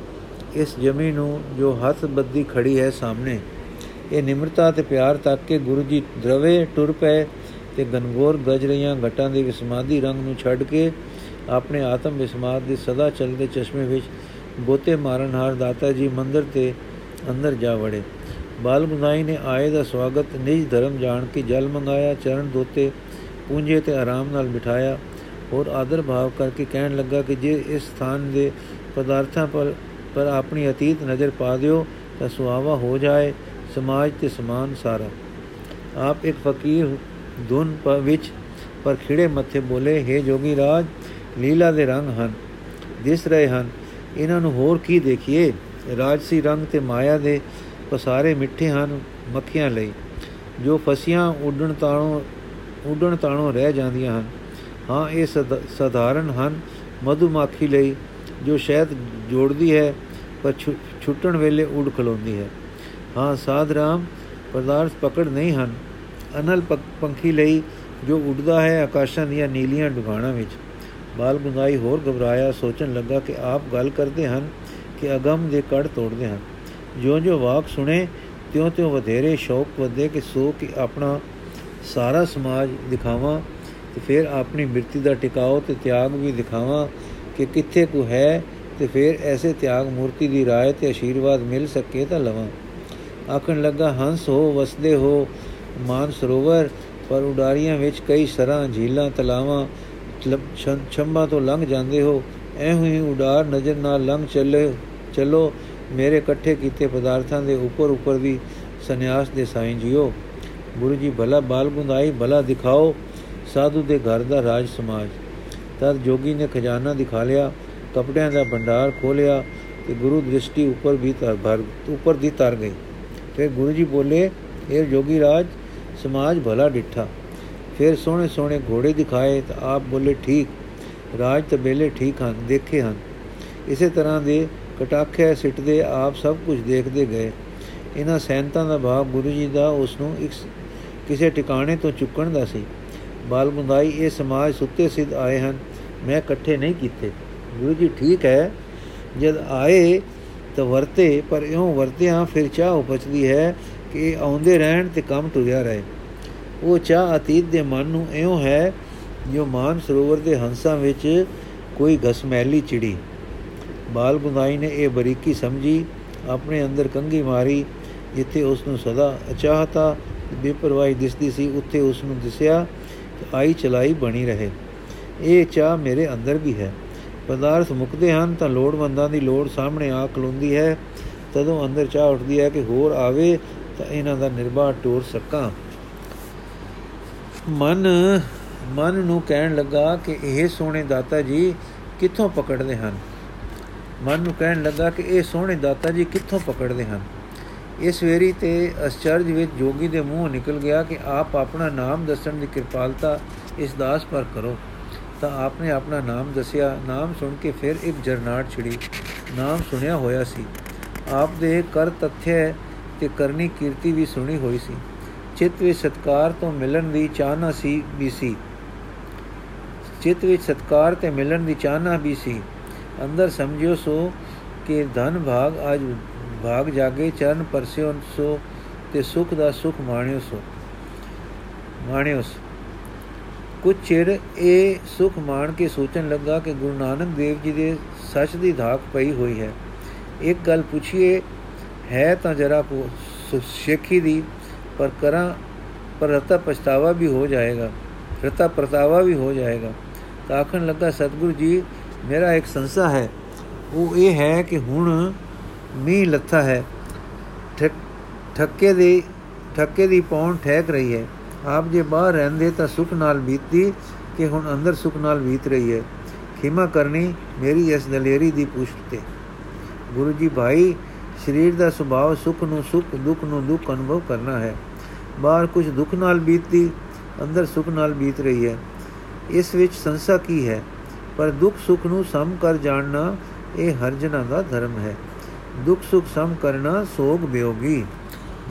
[0.56, 3.40] ਇਸ ਜਮੀ ਨੂੰ ਜੋ ਹੱਥ ਬੱਦੀ ਖੜੀ ਹੈ ਸਾਹਮਣੇ।
[4.12, 7.26] ਇਹ ਨਿਮਰਤਾ ਤੇ ਪਿਆਰ ਤੱਕ ਕੇ ਗੁਰੂ ਜੀ ਦਰਵੇ ਟੁਰ ਪਏ
[7.78, 10.92] ਤੇ ਗਨਗੋਰ ਗਜ ਰਹੀਆਂ ਘਟਾਂ ਦੇ ਵਿਸਮਾਦੀ ਰੰਗ ਨੂੰ ਛੱਡ ਕੇ
[11.50, 14.04] ਆਪਣੇ ਆਤਮ ਵਿਸਮਾਦ ਦੇ ਸਦਾ ਚੱਲਦੇ ਚਸ਼ਮੇ ਵਿੱਚ
[14.60, 16.74] ਬੋਤੇ ਮਾਰਨ ਹਾਰ ਦਾਤਾ ਜੀ ਮੰਦਰ ਤੇ
[17.30, 18.02] ਅੰਦਰ ਜਾ ਵੜੇ।
[18.62, 22.90] ਬਾਲ ਗੁਨਾਈ ਨੇ ਆਏ ਦਾ ਸਵਾਗਤ ਨਿਜ ਧਰਮ ਜਾਣ ਕੇ ਜਲ ਮੰਗਾਇਆ, ਚਰਨ ਦੋਤੇ
[23.50, 24.98] ਪੂੰਝੇ ਤੇ ਆਰਾਮ ਨਾਲ ਬਿਠਾਇਆ।
[25.54, 28.52] ਔਰ ਆਦਰ ਭਾਵ ਕਰਕੇ ਕਹਿਣ ਲੱਗਾ ਕਿ ਜੇ ਇਸ ਸਥਾਨ ਦੇ
[28.96, 29.74] ਪਦਾਰਥਾਂ ਪਰ
[30.16, 31.86] ਪਰ ਆਪਣੀ ਅਤੀਤ ਨਜ਼ਰ ਪਾ ਦਿਓ,
[32.20, 33.34] ਤਾਂ ਸੁਆਵਾ ਹੋ ਜਾਏ,
[33.76, 35.10] ਸਮਾਜ ਤੇ ਸਮਾਨ ਸਾਰਾ।
[36.00, 36.96] ਆਪ ਇੱਕ ਫਕੀਰ
[37.50, 38.32] ਧੁਨ ਵਿੱਚ
[38.84, 40.86] ਪਰ ਖਿੜੇ ਮੱਥੇ ਬੋਲੇ हे ਜੋਗੀ ਰਾਜ,
[41.40, 42.34] ਲੀਲਾ ਦੇ ਰੰਗ ਹਨ,
[43.04, 43.70] ਦਿਸ ਰਹੇ ਹਨ।
[44.18, 45.52] ਇਹਨਾਂ ਨੂੰ ਹੋਰ ਕੀ ਦੇਖੀਏ?
[45.98, 47.40] ਰਾਜਸੀ ਰੰਗ ਤੇ ਮਾਇਆ ਦੇ
[47.92, 49.00] ਪਸਾਰੇ ਮਿੱਠੇ ਹਨ
[49.30, 49.92] ਮੱਖੀਆਂ ਲਈ,
[50.62, 52.20] ਜੋ ਫਸੀਆਂ ਉੱਡਣ ਤਾਣੋਂ
[52.86, 54.26] ਉੱਡਣ ਤਾਣੋਂ ਰਹਿ ਜਾਂਦੀਆਂ ਹਨ।
[54.90, 55.26] ਹਾਂ, ਇਹ
[55.78, 56.60] ਸਧਾਰਨ ਹਨ
[57.04, 57.96] ਮਧੂਮਾਖੀ ਲਈ,
[58.46, 58.88] ਜੋ ਸ਼ਹਿਦ
[59.30, 59.94] ਜੋੜਦੀ ਹੈ,
[60.44, 60.54] ਪਰ
[61.02, 62.48] ਛੁੱਟਣ ਵੇਲੇ ਉੱਡ ਖਲੋਂਦੀ ਹੈ।
[63.18, 64.06] ਹਾਂ, ਸਾਧ ਰਾਮ
[64.54, 65.74] ਪਦਾਰਥ ਪਕੜ ਨਹੀਂ ਹਨ।
[66.40, 66.62] ਅਨਲ
[67.02, 67.62] ਪੰਖੀ ਲਈ
[68.08, 70.52] ਜੋ ਉੱਡਦਾ ਹੈ, ਆਕਾਸ਼ਾਂ ਦੀਆਂ ਨੀਲੀਆਂ ਡੁਗਾਣਾ ਵਿੱਚ।
[71.18, 74.50] ਬਾਲ ਗੁੰਗਾਈ ਹੋਰ ਘਬਰਾਇਆ, ਸੋਚਣ ਲੱਗਾ ਕਿ ਆਪ ਗੱਲ ਕਰਦੇ ਹਨ
[75.02, 76.38] ਕਿ ਅਗਮ ਦੇ ਕੜ ਤੋੜਦੇ ਹਨ।
[76.98, 78.08] ਜਿਉਂ-ਜਿਉਂ ਵਾਕ ਸੁਣੇ,
[78.54, 81.20] ਤਿਉਂ-ਤਿਉਂ ਵਧੇਰੇ ਸ਼ੌਕ ਵਧੇ ਕਿ ਸੋ ਕਿ ਆਪਣਾ
[81.96, 83.42] ਸਾਰਾ ਸਮਾਜ ਦਿਖਾਵਾਂ
[83.96, 86.88] ਤੇ ਫਿਰ ਆਪਣੀ ਮਿਰਤੀ ਦਾ ਟਿਕਾਓ ਤੇ ਤਿਆਗ ਵੀ ਦਿਖਾਵਾਂ
[87.38, 88.44] ਕਿ ਕਿੱਥੇ ਕੋ ਹੈ
[88.80, 92.48] ਤੇ ਫਿਰ ਐਸੇ ਤਿਆਗ ਮੂਰਤੀ ਦੀ ਰਾਏ ਤੇ ਅਸ਼ੀਰਵਾਦ ਮਿਲ ਸਕੇ ਤਾਂ ਲਵਾਂ।
[93.32, 95.28] ਆਖਣ ਲੱਗਾ, ਹੰਸ ਹੋ, ਵਸਦੇ ਹੋ,
[95.80, 96.70] ਮਾਨ ਸਰੋਵਰ,
[97.10, 99.68] ਪਰ ਉਡਾਰੀਆਂ ਵਿੱਚ ਕਈ ਸਰਾਂ, ਝੀਲਾਂ, ਤਲਾਵਾਂ
[100.92, 102.22] ਛੰਬਾ ਤੋਂ ਲੰਘ ਜਾਂਦੇ ਹੋ
[102.60, 104.72] ਐਹੋ ਹੀ ਉਡਾਰ ਨਜ਼ਰ ਨਾਲ ਲੰਘ ਚੱਲੇ
[105.14, 105.52] ਚਲੋ,
[105.92, 108.38] ਮੇਰੇ ਇਕੱਠੇ ਕੀਤੇ ਪਦਾਰਥਾਂ ਦੇ ਉੱਪਰ ਉੱਪਰ ਵੀ
[108.88, 110.12] ਸੰਨਿਆਸ ਦੇ ਸਾਈਂ ਜੀਓ।
[110.80, 112.94] ਗੁਰੂ ਜੀ, ਭਲਾ ਬਾਲ ਗੁੰਦਾਈ, ਭਲਾ ਦਿਖਾਓ,
[113.54, 115.08] ਸਾਧੂ ਦੇ ਘਰ ਦਾ ਰਾਜ ਸਮਾਜ।
[115.80, 117.52] ਤਦ ਜੋਗੀ ਨੇ ਖਜ਼ਾਨਾ ਦਿਖਾ ਲਿਆ,
[117.96, 119.44] ਕਪੜਿਆਂ ਦਾ ਭੰਡਾਰ ਖੋਲਿਆ
[119.88, 122.72] ਤੇ ਗੁਰੂ ਦ੍ਰਿਸ਼ਟੀ ਉੱਪਰ ਵੀ ਤਰ ਭਰ ਉੱਪਰ ਦੀ ਤਰ ਗਈ।
[123.38, 124.30] ਫਿਰ ਗੁਰੂ ਜੀ ਬੋਲੇ
[124.70, 125.46] ਇਹ ਜੋਗੀ ਰਾਜ,
[126.04, 127.08] ਸਮਾਜ ਭਲਾ ਡਿੱਠਾ।
[127.78, 130.48] ਫਿਰ ਸੋਹਣੇ ਸੋਹਣੇ ਘੋੜੇ ਦਿਖਾਏ ਤਾਂ ਆਪ ਬੋਲੇ, ਠੀਕ,
[131.20, 132.96] ਰਾਜ ਤਬੇਲੇ ਠੀਕ ਹਨ, ਦੇਖੇ ਹਨ।
[133.68, 134.48] ਇਸੇ ਤਰ੍ਹਾਂ ਦੇ
[134.80, 137.32] ਕਟਾਖੇ ਸਿੱਟਦੇ ਆਪ ਸਭ ਕੁਝ ਦੇਖਦੇ ਗਏ।
[137.98, 140.32] ਇਹਨਾਂ ਸੈਨਤਾਂ ਦਾ ਭਾਵ ਗੁਰੂ ਜੀ ਦਾ ਉਸ ਨੂੰ ਇੱਕ
[141.08, 142.64] ਕਿਸੇ ਟਿਕਾਣੇ ਤੋਂ ਚੁੱਕਣ ਦਾ ਸੀ।
[143.30, 145.58] ਬਾਲ ਗੁੰਦਾਈ ਇਹ ਸਮਾਜ ਸੁੱਤੇ ਸਿੱਧ ਆਏ ਹਨ,
[146.08, 147.12] ਮੈਂ ਇਕੱਠੇ ਨਹੀਂ ਕੀਤੇ।
[147.60, 148.52] ਗੁਰੂ ਜੀ ਠੀਕ ਹੈ,
[149.22, 150.02] ਜਦ ਆਏ
[150.56, 153.56] ਤਾਂ ਵਰਤੇ, ਪਰ ਇਉਂ ਵਰਤਿਆਂ ਫਿਰ ਚਾਹ ਉਪਜਦੀ ਹੈ
[153.94, 155.82] ਕਿ ਆਉਂਦੇ ਰਹਿਣ ਤੇ ਕੰਮ ਤੁਰਿਆ ਰਹੇ।
[156.64, 158.74] ਉਹ ਚਾਹ ਅਤੀਤ ਦੇ ਮਨ ਨੂੰ ਇਉਂ ਹੈ
[159.34, 161.26] ਜੋ ਮਾਨ ਸਰੋਵਰ ਦੇ ਹੰਸਾਂ ਵਿੱਚ
[161.76, 162.96] ਕੋਈ ਗਸਮੈਲੀ ਚਿੜੀ।
[163.92, 165.86] ਬਾਲ ਗੁੰਦਾਈ ਨੇ ਇਹ ਬਰੀਕੀ ਸਮਝੀ,
[166.30, 167.66] ਆਪਣੇ ਅੰਦਰ ਕੰਗੀ ਮਾਰੀ,
[168.16, 169.96] ਜਿੱਥੇ ਉਸ ਨੂੰ ਸਦਾ ਅਚਾਹਤਾ
[170.34, 172.66] ਬੇਪਰਵਾਹੀ ਦਿਸਦੀ ਸੀ, ਉੱਥੇ ਉਸ ਨੂੰ ਦਿਸਿਆ
[173.34, 174.50] ਆਈ ਚਲਾਈ ਬਣੀ ਰਹੇ।
[175.22, 176.74] ਇਹ ਚਾਹ ਮੇਰੇ ਅੰਦਰ ਵੀ ਹੈ।
[177.28, 180.78] ਪਦਾਰਥ ਮੁਕਦੇ ਹਨ ਤਾਂ ਲੋੜਵੰਦਾਂ ਦੀ ਲੋੜ ਸਾਹਮਣੇ ਆ ਖਲੋਂਦੀ ਹੈ।
[181.34, 183.38] ਤਦੋਂ ਅੰਦਰ ਚਾਹ ਉੱਠਦੀ ਹੈ ਕਿ ਹੋਰ ਆਵੇ
[183.78, 185.52] ਤਾਂ ਇਹਨਾਂ ਦਾ ਨਿਰਵਾਹ ਟੋਰ ਸਕਾਂ।
[187.50, 187.88] ਮਨ
[188.70, 191.56] ਮਨ ਨੂੰ ਕਹਿਣ ਲੱਗਾ ਕਿ ਇਹ ਸੋਹਣੇ ਦਾਤਾ ਜੀ
[192.00, 192.98] ਕਿੱਥੋਂ ਪਕੜਦੇ ਹਨ?
[194.04, 197.00] ਮਨ ਨੂੰ ਕਹਿਣ ਲੱਗਾ ਕਿ ਇਹ ਸੋਹਣੇ ਦਾਤਾ ਜੀ ਕਿੱਥੋਂ ਪਕੜਦੇ ਹਨ?
[197.80, 202.34] ਇਸ ਵੇਰੀ ਤੇ ਅਚਰਜ ਵਿੱਚ ਜੋਗੀ ਦੇ ਮੂੰਹ ਨਿਕਲ ਗਿਆ ਕਿ ਆਪ ਆਪਣਾ ਨਾਮ ਦੱਸਣ
[202.34, 203.20] ਦੀ ਕਿਰਪਾਲਤਾ
[203.60, 204.58] ਇਸ ਦਾਸ ਪਰ ਕਰੋ।
[205.22, 208.78] ਤਾਂ ਆਪਨੇ ਆਪਣਾ ਨਾਮ ਦੱਸਿਆ। ਨਾਮ ਸੁਣ ਕੇ ਫਿਰ ਇੱਕ ਜਰਨਾਟ ਛਿੜੀ
[209.38, 210.46] ਨਾਮ ਸੁਣਿਆ ਹੋਇਆ ਸੀ।
[211.12, 212.54] ਆਪ ਦੇ ਕਰ ਤਥ्य
[213.00, 214.74] ਤੇ ਕਰਨੀ ਕੀਰਤੀ ਵੀ ਸੁਣੀ ਹੋਈ ਸੀ।
[215.38, 218.36] ਚਿੱਤ ਵਿੱਚ ਸਤਕਾਰ ਤੋਂ ਮਿਲਣ ਦੀ ਚਾਹਨਾ ਸੀ ਵੀ ਸੀ।
[220.02, 222.42] ਚਿੱਤ ਵਿੱਚ ਸਤਕਾਰ ਤੇ ਮਿਲਣ ਦੀ ਚਾਹਨਾ ਵੀ ਸੀ।
[223.04, 224.12] ਅੰਦਰ ਸਮਝਿਓ ਸੋ
[224.68, 225.82] ਕਿ ਧਨ ਭਾਗ ਅੱਜ
[226.44, 228.40] ਭਾਗ ਜਾਗੇ, ਚਰਨ ਪਰਸਿਓ ਸੋ
[228.94, 230.42] ਤੇ ਸੁਖ ਦਾ ਸੁਖ ਮਾਣਿਓ ਸੋ
[231.88, 232.40] ਮਾਣਿਓ ਸੋ।
[233.64, 237.76] ਕੁਝ ਚਿਰ ਇਹ ਸੁਖ ਮਾਣ ਕੇ ਸੋਚਣ ਲੱਗਾ ਕਿ ਗੁਰੂ ਨਾਨਕ ਦੇਵ ਜੀ ਦੇ
[238.14, 239.52] ਸੱਚ ਦੀ ਧਾਕ ਪਈ ਹੋਈ ਹੈ।
[240.22, 241.22] ਇੱਕ ਗੱਲ ਪੁੱਛੀਏ,
[241.92, 242.64] ਹੈ ਤਾਂ ਜਰਾ
[243.54, 244.22] ਸ਼ੇਖੀ ਦੀ
[244.78, 245.34] ਪਰ ਕਰਾਂ,
[246.00, 247.70] ਪਰ ਰਤਾ ਪਛਤਾਵਾ ਵੀ ਹੋ ਜਾਏਗਾ।
[248.26, 249.72] ਰਤਾ ਪ੍ਰਤਾਵਾ ਵੀ ਹੋ ਜਾਏਗਾ।
[250.28, 251.64] ਤਾਂ ਆਖਣ ਲੱਗਾ, ਸਤਿਗੁਰੂ ਜੀ,
[252.06, 253.10] ਮੇਰਾ ਇੱਕ ਸੰਸਾ ਹੈ।
[253.74, 255.14] ਉਹ ਇਹ ਹੈ ਕਿ ਹੁਣ
[255.76, 256.64] ਮੀਂਹ ਲੱਥਾ ਹੈ।
[258.36, 259.04] ਠੱਕੇ ਦੀ
[259.56, 261.06] ਠੱਕੇ ਦੀ ਪੌਣ ਠਹਿਕ ਰਹੀ ਹੈ।
[261.46, 263.74] ਆਪ ਜੇ ਬਾਹਰ ਰਹਿੰਦੇ ਤਾਂ ਸੁਖ ਨਾਲ ਬੀਤਦੀ
[264.18, 265.82] ਕਿ ਹੁਣ ਅੰਦਰ ਸੁਖ ਨਾਲ ਬੀਤ ਰਹੀ ਹੈ।
[266.42, 269.00] ਖਿਮਾ ਕਰਨੀ ਮੇਰੀ ਇਸ ਦਲੇਰੀ ਦੀ ਪੁਸ਼ਟ ਤੇ।
[269.96, 270.74] ਗੁਰੂ ਜੀ ਭਾਈ
[271.26, 274.56] ਸਰੀਰ ਦਾ ਸੁਭਾਅ ਸੁਖ ਨੂੰ ਸੁਖ, ਦੁੱਖ ਨੂੰ ਦੁੱਖ ਅਨੁਭਵ ਕਰਨਾ ਹੈ।
[275.20, 276.70] ਬਾਹਰ ਕੁਝ ਦੁੱਖ ਨਾਲ ਬੀਤਦੀ,
[277.24, 278.58] ਅੰਦਰ ਸੁਖ ਨਾਲ ਬੀਤ ਰਹੀ ਹੈ।
[279.30, 280.62] ਇਸ ਵਿੱਚ ਸੰਸਾ ਕੀ ਹੈ?
[281.18, 283.16] ਪਰ ਦੁੱਖ ਸੁਖ ਨੂੰ ਸਮ ਕਰ ਜਾਣਨਾ
[283.56, 284.96] ਇਹ ਹਰ ਜਨਾਂ ਦਾ ਧਰਮ ਹੈ।
[285.66, 287.86] ਦੁੱਖ ਸੁਖ ਸਮ ਕਰਨਾ ਸੋਗ ਬਿਯੋਗੀ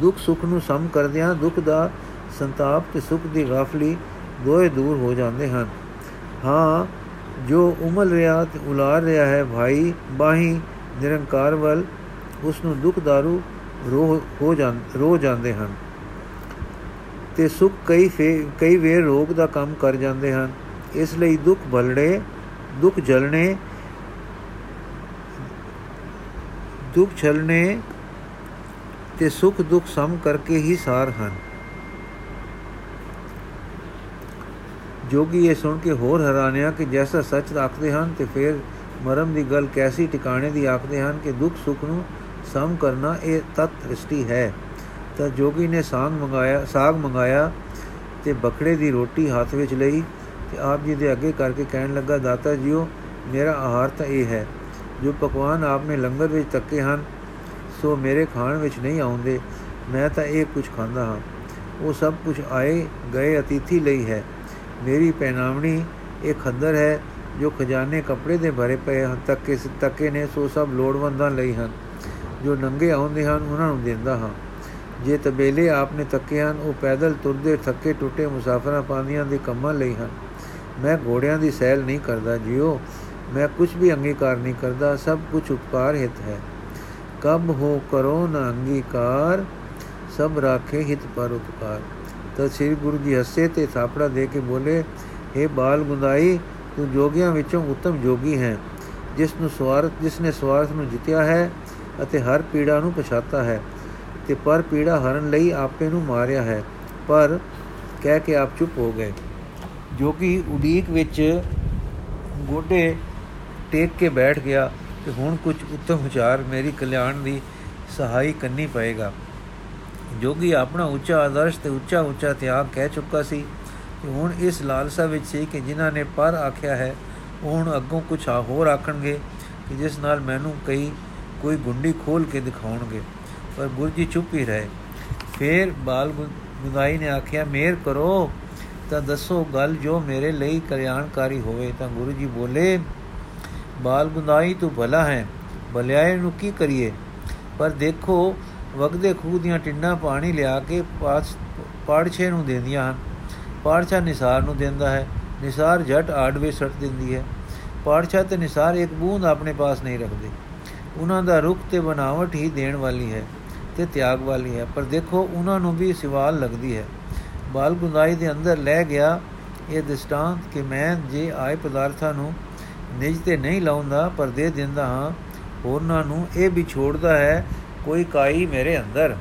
[0.00, 1.90] ਦੁੱਖ ਸੁਖ ਨੂੰ ਸਮ ਕਰਦਿਆਂ ਦੁੱਖ ਦਾ
[2.38, 3.96] ਸੰਤਾਪ ਤੇ ਸੁਖ ਦੀ ਗਾਫਲੀ
[4.44, 5.66] ਦੋਏ ਦੂਰ ਹੋ ਜਾਂਦੇ ਹਨ।
[6.44, 6.86] ਹਾਂ,
[7.48, 10.60] ਜੋ ਉਮਲ ਰਿਹਾ ਤੇ ਉਲਾਰ ਰਿਹਾ ਹੈ ਭਾਈ, ਬਾਹੀ
[11.02, 11.82] ਨਿਰੰਕਾਰ ਵੱਲ
[12.44, 13.38] ਉਸ ਨੂੰ ਦੁੱਖ दारू
[13.90, 15.74] ਰੋ ਹੋ ਜਾਂ ਰੋ ਜਾਂਦੇ ਹਨ
[17.36, 18.08] ਤੇ ਸੁਖ ਕਈ
[18.60, 20.52] ਕਈ ਵੇਰ ਰੋਗ ਦਾ ਕੰਮ ਕਰ ਜਾਂਦੇ ਹਨ।
[20.94, 22.20] ਇਸ ਲਈ ਦੁੱਖ ਭਲੜੇ
[22.80, 23.56] ਦੁੱਖ ਜਲਣੇ,
[26.94, 27.78] ਦੁੱਖ ਛਲਣੇ
[29.18, 31.30] ਤੇ ਸੁਖ ਦੁੱਖ ਸਮ ਕਰਕੇ ਹੀ ਸਾਰ ਹਨ।
[35.10, 38.58] ਜੋਗੀ ਇਹ ਸੁਣ ਕੇ ਹੋਰ ਹੈਰਾਨਿਆ ਕਿ ਜੈਸਾ ਸੱਚ ਆਖਦੇ ਹਨ ਤੇ ਫਿਰ
[39.04, 42.04] ਮਰਮ ਦੀ ਗੱਲ ਕੈਸੀ ਟਿਕਾਣੇ ਦੀ ਆਖਦੇ ਹਨ ਕਿ ਦੁੱਖ ਸੁਖ ਨੂੰ
[42.54, 44.52] ਸਮ ਕਰਨਾ ਇਹ ਤਤ ਦ੍ਰਿਸ਼ਟੀ ਹੈ।
[45.18, 47.52] ਤਾਂ ਜੋਗੀ ਨੇ ਸਾਗ ਮੰਗਾਇਆ ਸਾਗ ਮੰਗਾਇਆ
[48.24, 50.02] ਤੇ ਬਕੜੇ ਦੀ ਰੋਟੀ ਹੱਥ ਵਿੱਚ ਲਈ
[50.52, 52.88] ਤੇ ਆਪ ਜੀ ਦੇ ਅੱਗੇ ਕਰਕੇ ਕਹਿਣ ਲੱਗਾ, ਦਾਤਾ ਜੀਓ,
[53.28, 54.46] ਮੇਰਾ ਆਹਾਰ ਤਾਂ ਇਹ ਹੈ,
[55.04, 57.04] ਜੋ ਪਕਵਾਨ ਆਪਨੇ ਲੰਗਰ ਵਿੱਚ ਤੱਕੇ ਹਨ,
[57.82, 59.40] ਸੋ ਮੇਰੇ ਖਾਣ ਵਿੱਚ ਨਹੀਂ ਆਉਂਦੇ।
[59.90, 61.16] ਮੈਂ ਤਾਂ ਇਹ ਕੁਝ ਖਾਂਦਾ ਹਾਂ।
[61.80, 64.22] ਉਹ ਸਭ ਕੁਝ ਆਏ ਗਏ ਅਤੀਥੀ ਲਈ ਹੈ।
[64.84, 65.84] ਮੇਰੀ ਪਹਿਨਾਵਣੀ
[66.24, 67.00] ਇਹ ਖੰਦਰ ਹੈ
[67.40, 71.70] ਜੋ ਖਜ਼ਾਨੇ ਕੱਪੜੇ ਦੇ ਭਰੇ ਪਏ ਹਨ, ਤੱਕੇ ਤੱਕੇ ਨੇ ਸੋ ਸਭ ਲੋੜਵੰਦਾਂ ਲਈ ਹਨ।
[72.46, 74.30] ਜੋ ਨੰਗੇ ਆਉਂਦੇ ਹਨ, ਉਹਨਾਂ ਨੂੰ ਦਿੰਦਾ ਹਾਂ।
[75.04, 79.94] ਜੇ ਤਬੇਲੇ ਆਪਨੇ ਤੱਕੇ ਹਨ, ਉਹ ਪੈਦਲ ਤੁਰਦੇ, ਥੱਕੇ ਟੁੱਟੇ ਮੁਸਾਫਰਾਂ ਪਾਉਂਦੀਆਂ ਦੇ ਕੰਮਾਂ ਲਈ
[79.94, 80.08] ਹਨ।
[80.80, 82.78] ਮੈਂ ਘੋੜਿਆਂ ਦੀ ਸੈਲ ਨਹੀਂ ਕਰਦਾ ਜਿਉ
[83.34, 86.38] ਮੈਂ ਕੁਝ ਵੀ ਅੰਗੀਕਾਰ ਨਹੀਂ ਕਰਦਾ, ਸਭ ਕੁਝ ਉਪਕਾਰ ਹਿਤ ਹੈ।
[87.22, 89.44] ਕਬ ਹੋ ਕਰੋ ਨਾ ਅੰਗੀਕਾਰ,
[90.16, 91.80] ਸਭ ਰਾਖੇ ਹਿਤ ਪਰ ਉਪਕਾਰ।
[92.36, 94.84] ਤਾਂ ਸ੍ਰੀ ਗੁਰੂ ਜੀ ਹੱਸੇ ਤੇ ਥਾਪੜਾ ਦੇ ਕੇ ਬੋਲੇ
[95.36, 96.38] हे ਬਾਲ ਗੁੰਦਾਈ,
[96.76, 98.56] ਤੂੰ ਜੋਗੀਆਂ ਵਿੱਚੋਂ ਉੱਤਮ ਜੋਗੀ ਹੈ,
[99.16, 101.50] ਜਿਸ ਨੂੰ ਸਵਾਰਥ, ਜਿਸ ਨੇ ਸਵਾਰਥ ਨੂੰ ਜਿੱਤਿਆ ਹੈ
[102.02, 103.60] ਅਤੇ ਹਰ ਪੀੜਾ ਨੂੰ ਪਛਾਤਾ ਹੈ
[104.28, 106.62] ਤੇ ਪਰ ਪੀੜਾ ਹਰਨ ਲਈ ਆਪੇ ਨੂੰ ਮਾਰਿਆ ਹੈ,
[107.08, 107.38] ਪਰ
[108.02, 109.12] ਕਹਿ ਕੇ ਆਪ ਚੁੱਪ ਹੋ ਗਏ।
[109.98, 111.40] ਜੋ ਕਿ ਉਡੀਕ ਵਿੱਚ
[112.48, 112.96] ਗੋਡੇ
[113.72, 114.70] ਟੇਕ ਕੇ ਬੈਠ ਗਿਆ
[115.04, 117.40] ਕਿ ਹੁਣ ਕੁਝ ਉੱਤਮ ਵਿਚਾਰ ਮੇਰੀ ਕਲਿਆਣ ਦੀ
[117.96, 119.12] ਸਹਾਈ ਕਰਨੀ ਪਏਗਾ।
[120.20, 123.44] ਜੋਗੀ ਆਪਣਾ ਉੱਚਾ ਆਦਰਸ਼ ਤੇ ਉੱਚਾ ਉੱਚਾ ਤਿਆਗ ਕਹਿ ਚੁੱਕਾ ਸੀ
[124.02, 126.94] ਕਿ ਹੁਣ ਇਸ ਲਾਲਸਾ ਵਿੱਚ ਸੀ ਕਿ ਜਿਨ੍ਹਾਂ ਨੇ ਪਰ ਆਖਿਆ ਹੈ,
[127.42, 129.18] ਉਹ ਹੁਣ ਅੱਗੋਂ ਕੁਝ ਹੋਰ ਆਖਣਗੇ
[129.68, 130.90] ਕਿ ਜਿਸ ਨਾਲ ਮੈਨੂੰ ਕਈ
[131.42, 133.00] ਕੋਈ ਗੁੰਡੀ ਖੋਲ ਕੇ ਦਿਖਾਉਣਗੇ,
[133.56, 134.68] ਪਰ ਗੁਰੂ ਜੀ ਚੁੱਪ ਹੀ ਰਹੇ।
[135.38, 136.12] ਫੇਰ ਬਾਲ
[136.62, 138.30] ਗੁਦਾਈ ਨੇ ਆਖਿਆ, ਮੇਰ ਕਰੋ,
[138.90, 142.78] ਤਾਂ ਦੱਸੋ ਗੱਲ ਜੋ ਮੇਰੇ ਲਈ ਕਲਿਆਣਕਾਰੀ ਹੋਵੇ। ਤਾਂ ਗੁਰੂ ਜੀ ਬੋਲੇ,
[143.82, 145.26] ਬਾਲ ਗੁਦਾਈ, ਤੂੰ ਭਲਾ ਹੈ।
[145.74, 146.92] ਭਲਾਏ ਨੂੰ ਕੀ ਕਰੀਏ?
[147.58, 148.34] ਪਰ ਦੇਖੋ,
[148.76, 150.82] ਵਗਦੇ ਖੂਹ ਦੀਆਂ ਟਿੰਡਾਂ ਪਾਣੀ ਲਿਆ ਕੇ
[151.86, 152.96] ਪਾੜਛੇ ਨੂੰ ਦਿੰਦੀਆਂ ਹਨ।
[153.64, 155.06] ਪਾੜਛਾ ਨਿਸਾਰ ਨੂੰ ਦਿੰਦਾ ਹੈ।
[155.42, 157.22] ਨਿਸਾਰ ਝਟ ਆੜਵੇ ਸੱਟ ਦਿੰਦੀ ਹੈ।
[157.84, 160.28] ਪਾੜਛਾ ਤੇ ਨਿਸਾਰ ਇੱਕ ਬੂੰਦ ਆਪਣੇ ਪਾਸ ਨਹੀਂ ਰੱਖਦੇ।
[160.98, 163.22] ਉਹਨਾਂ ਦਾ ਰੁਖ ਤੇ ਬਣਾਵਟ ਹੀ ਦੇਣ ਵਾਲੀ ਹੈ
[163.76, 166.84] ਤੇ ਤਿਆਗ ਵਾਲੀ ਹੈ। ਪਰ ਦੇਖੋ, ਉਹਨਾਂ ਨੂੰ ਵੀ ਸਿਵਾਲ ਲੱਗਦੀ ਹੈ।
[167.52, 169.20] ਬਾਲ ਗੁੰਦਾਈ ਦੇ ਅੰਦਰ ਲੈ ਗਿਆ
[169.70, 172.32] ਇਹ ਦ੍ਰਿਸ਼ਟਾਂਤ ਕਿ ਮੈਂ ਜੇ ਆਏ ਪਦਾਰਥਾਂ ਨੂੰ
[172.94, 175.10] ਨਿਜ ਤੇ ਨਹੀਂ ਲਾਉਂਦਾ, ਪਰ ਦੇ ਦਿੰਦਾ ਹਾਂ,
[175.64, 177.46] ਹੋਰਨਾਂ ਨੂੰ ਇਹ ਵੀ ਛੋੜਦਾ ਹੈ,
[177.84, 179.16] ਕੋਈ ਕਾਈ ਮੇਰੇ ਅੰਦਰ।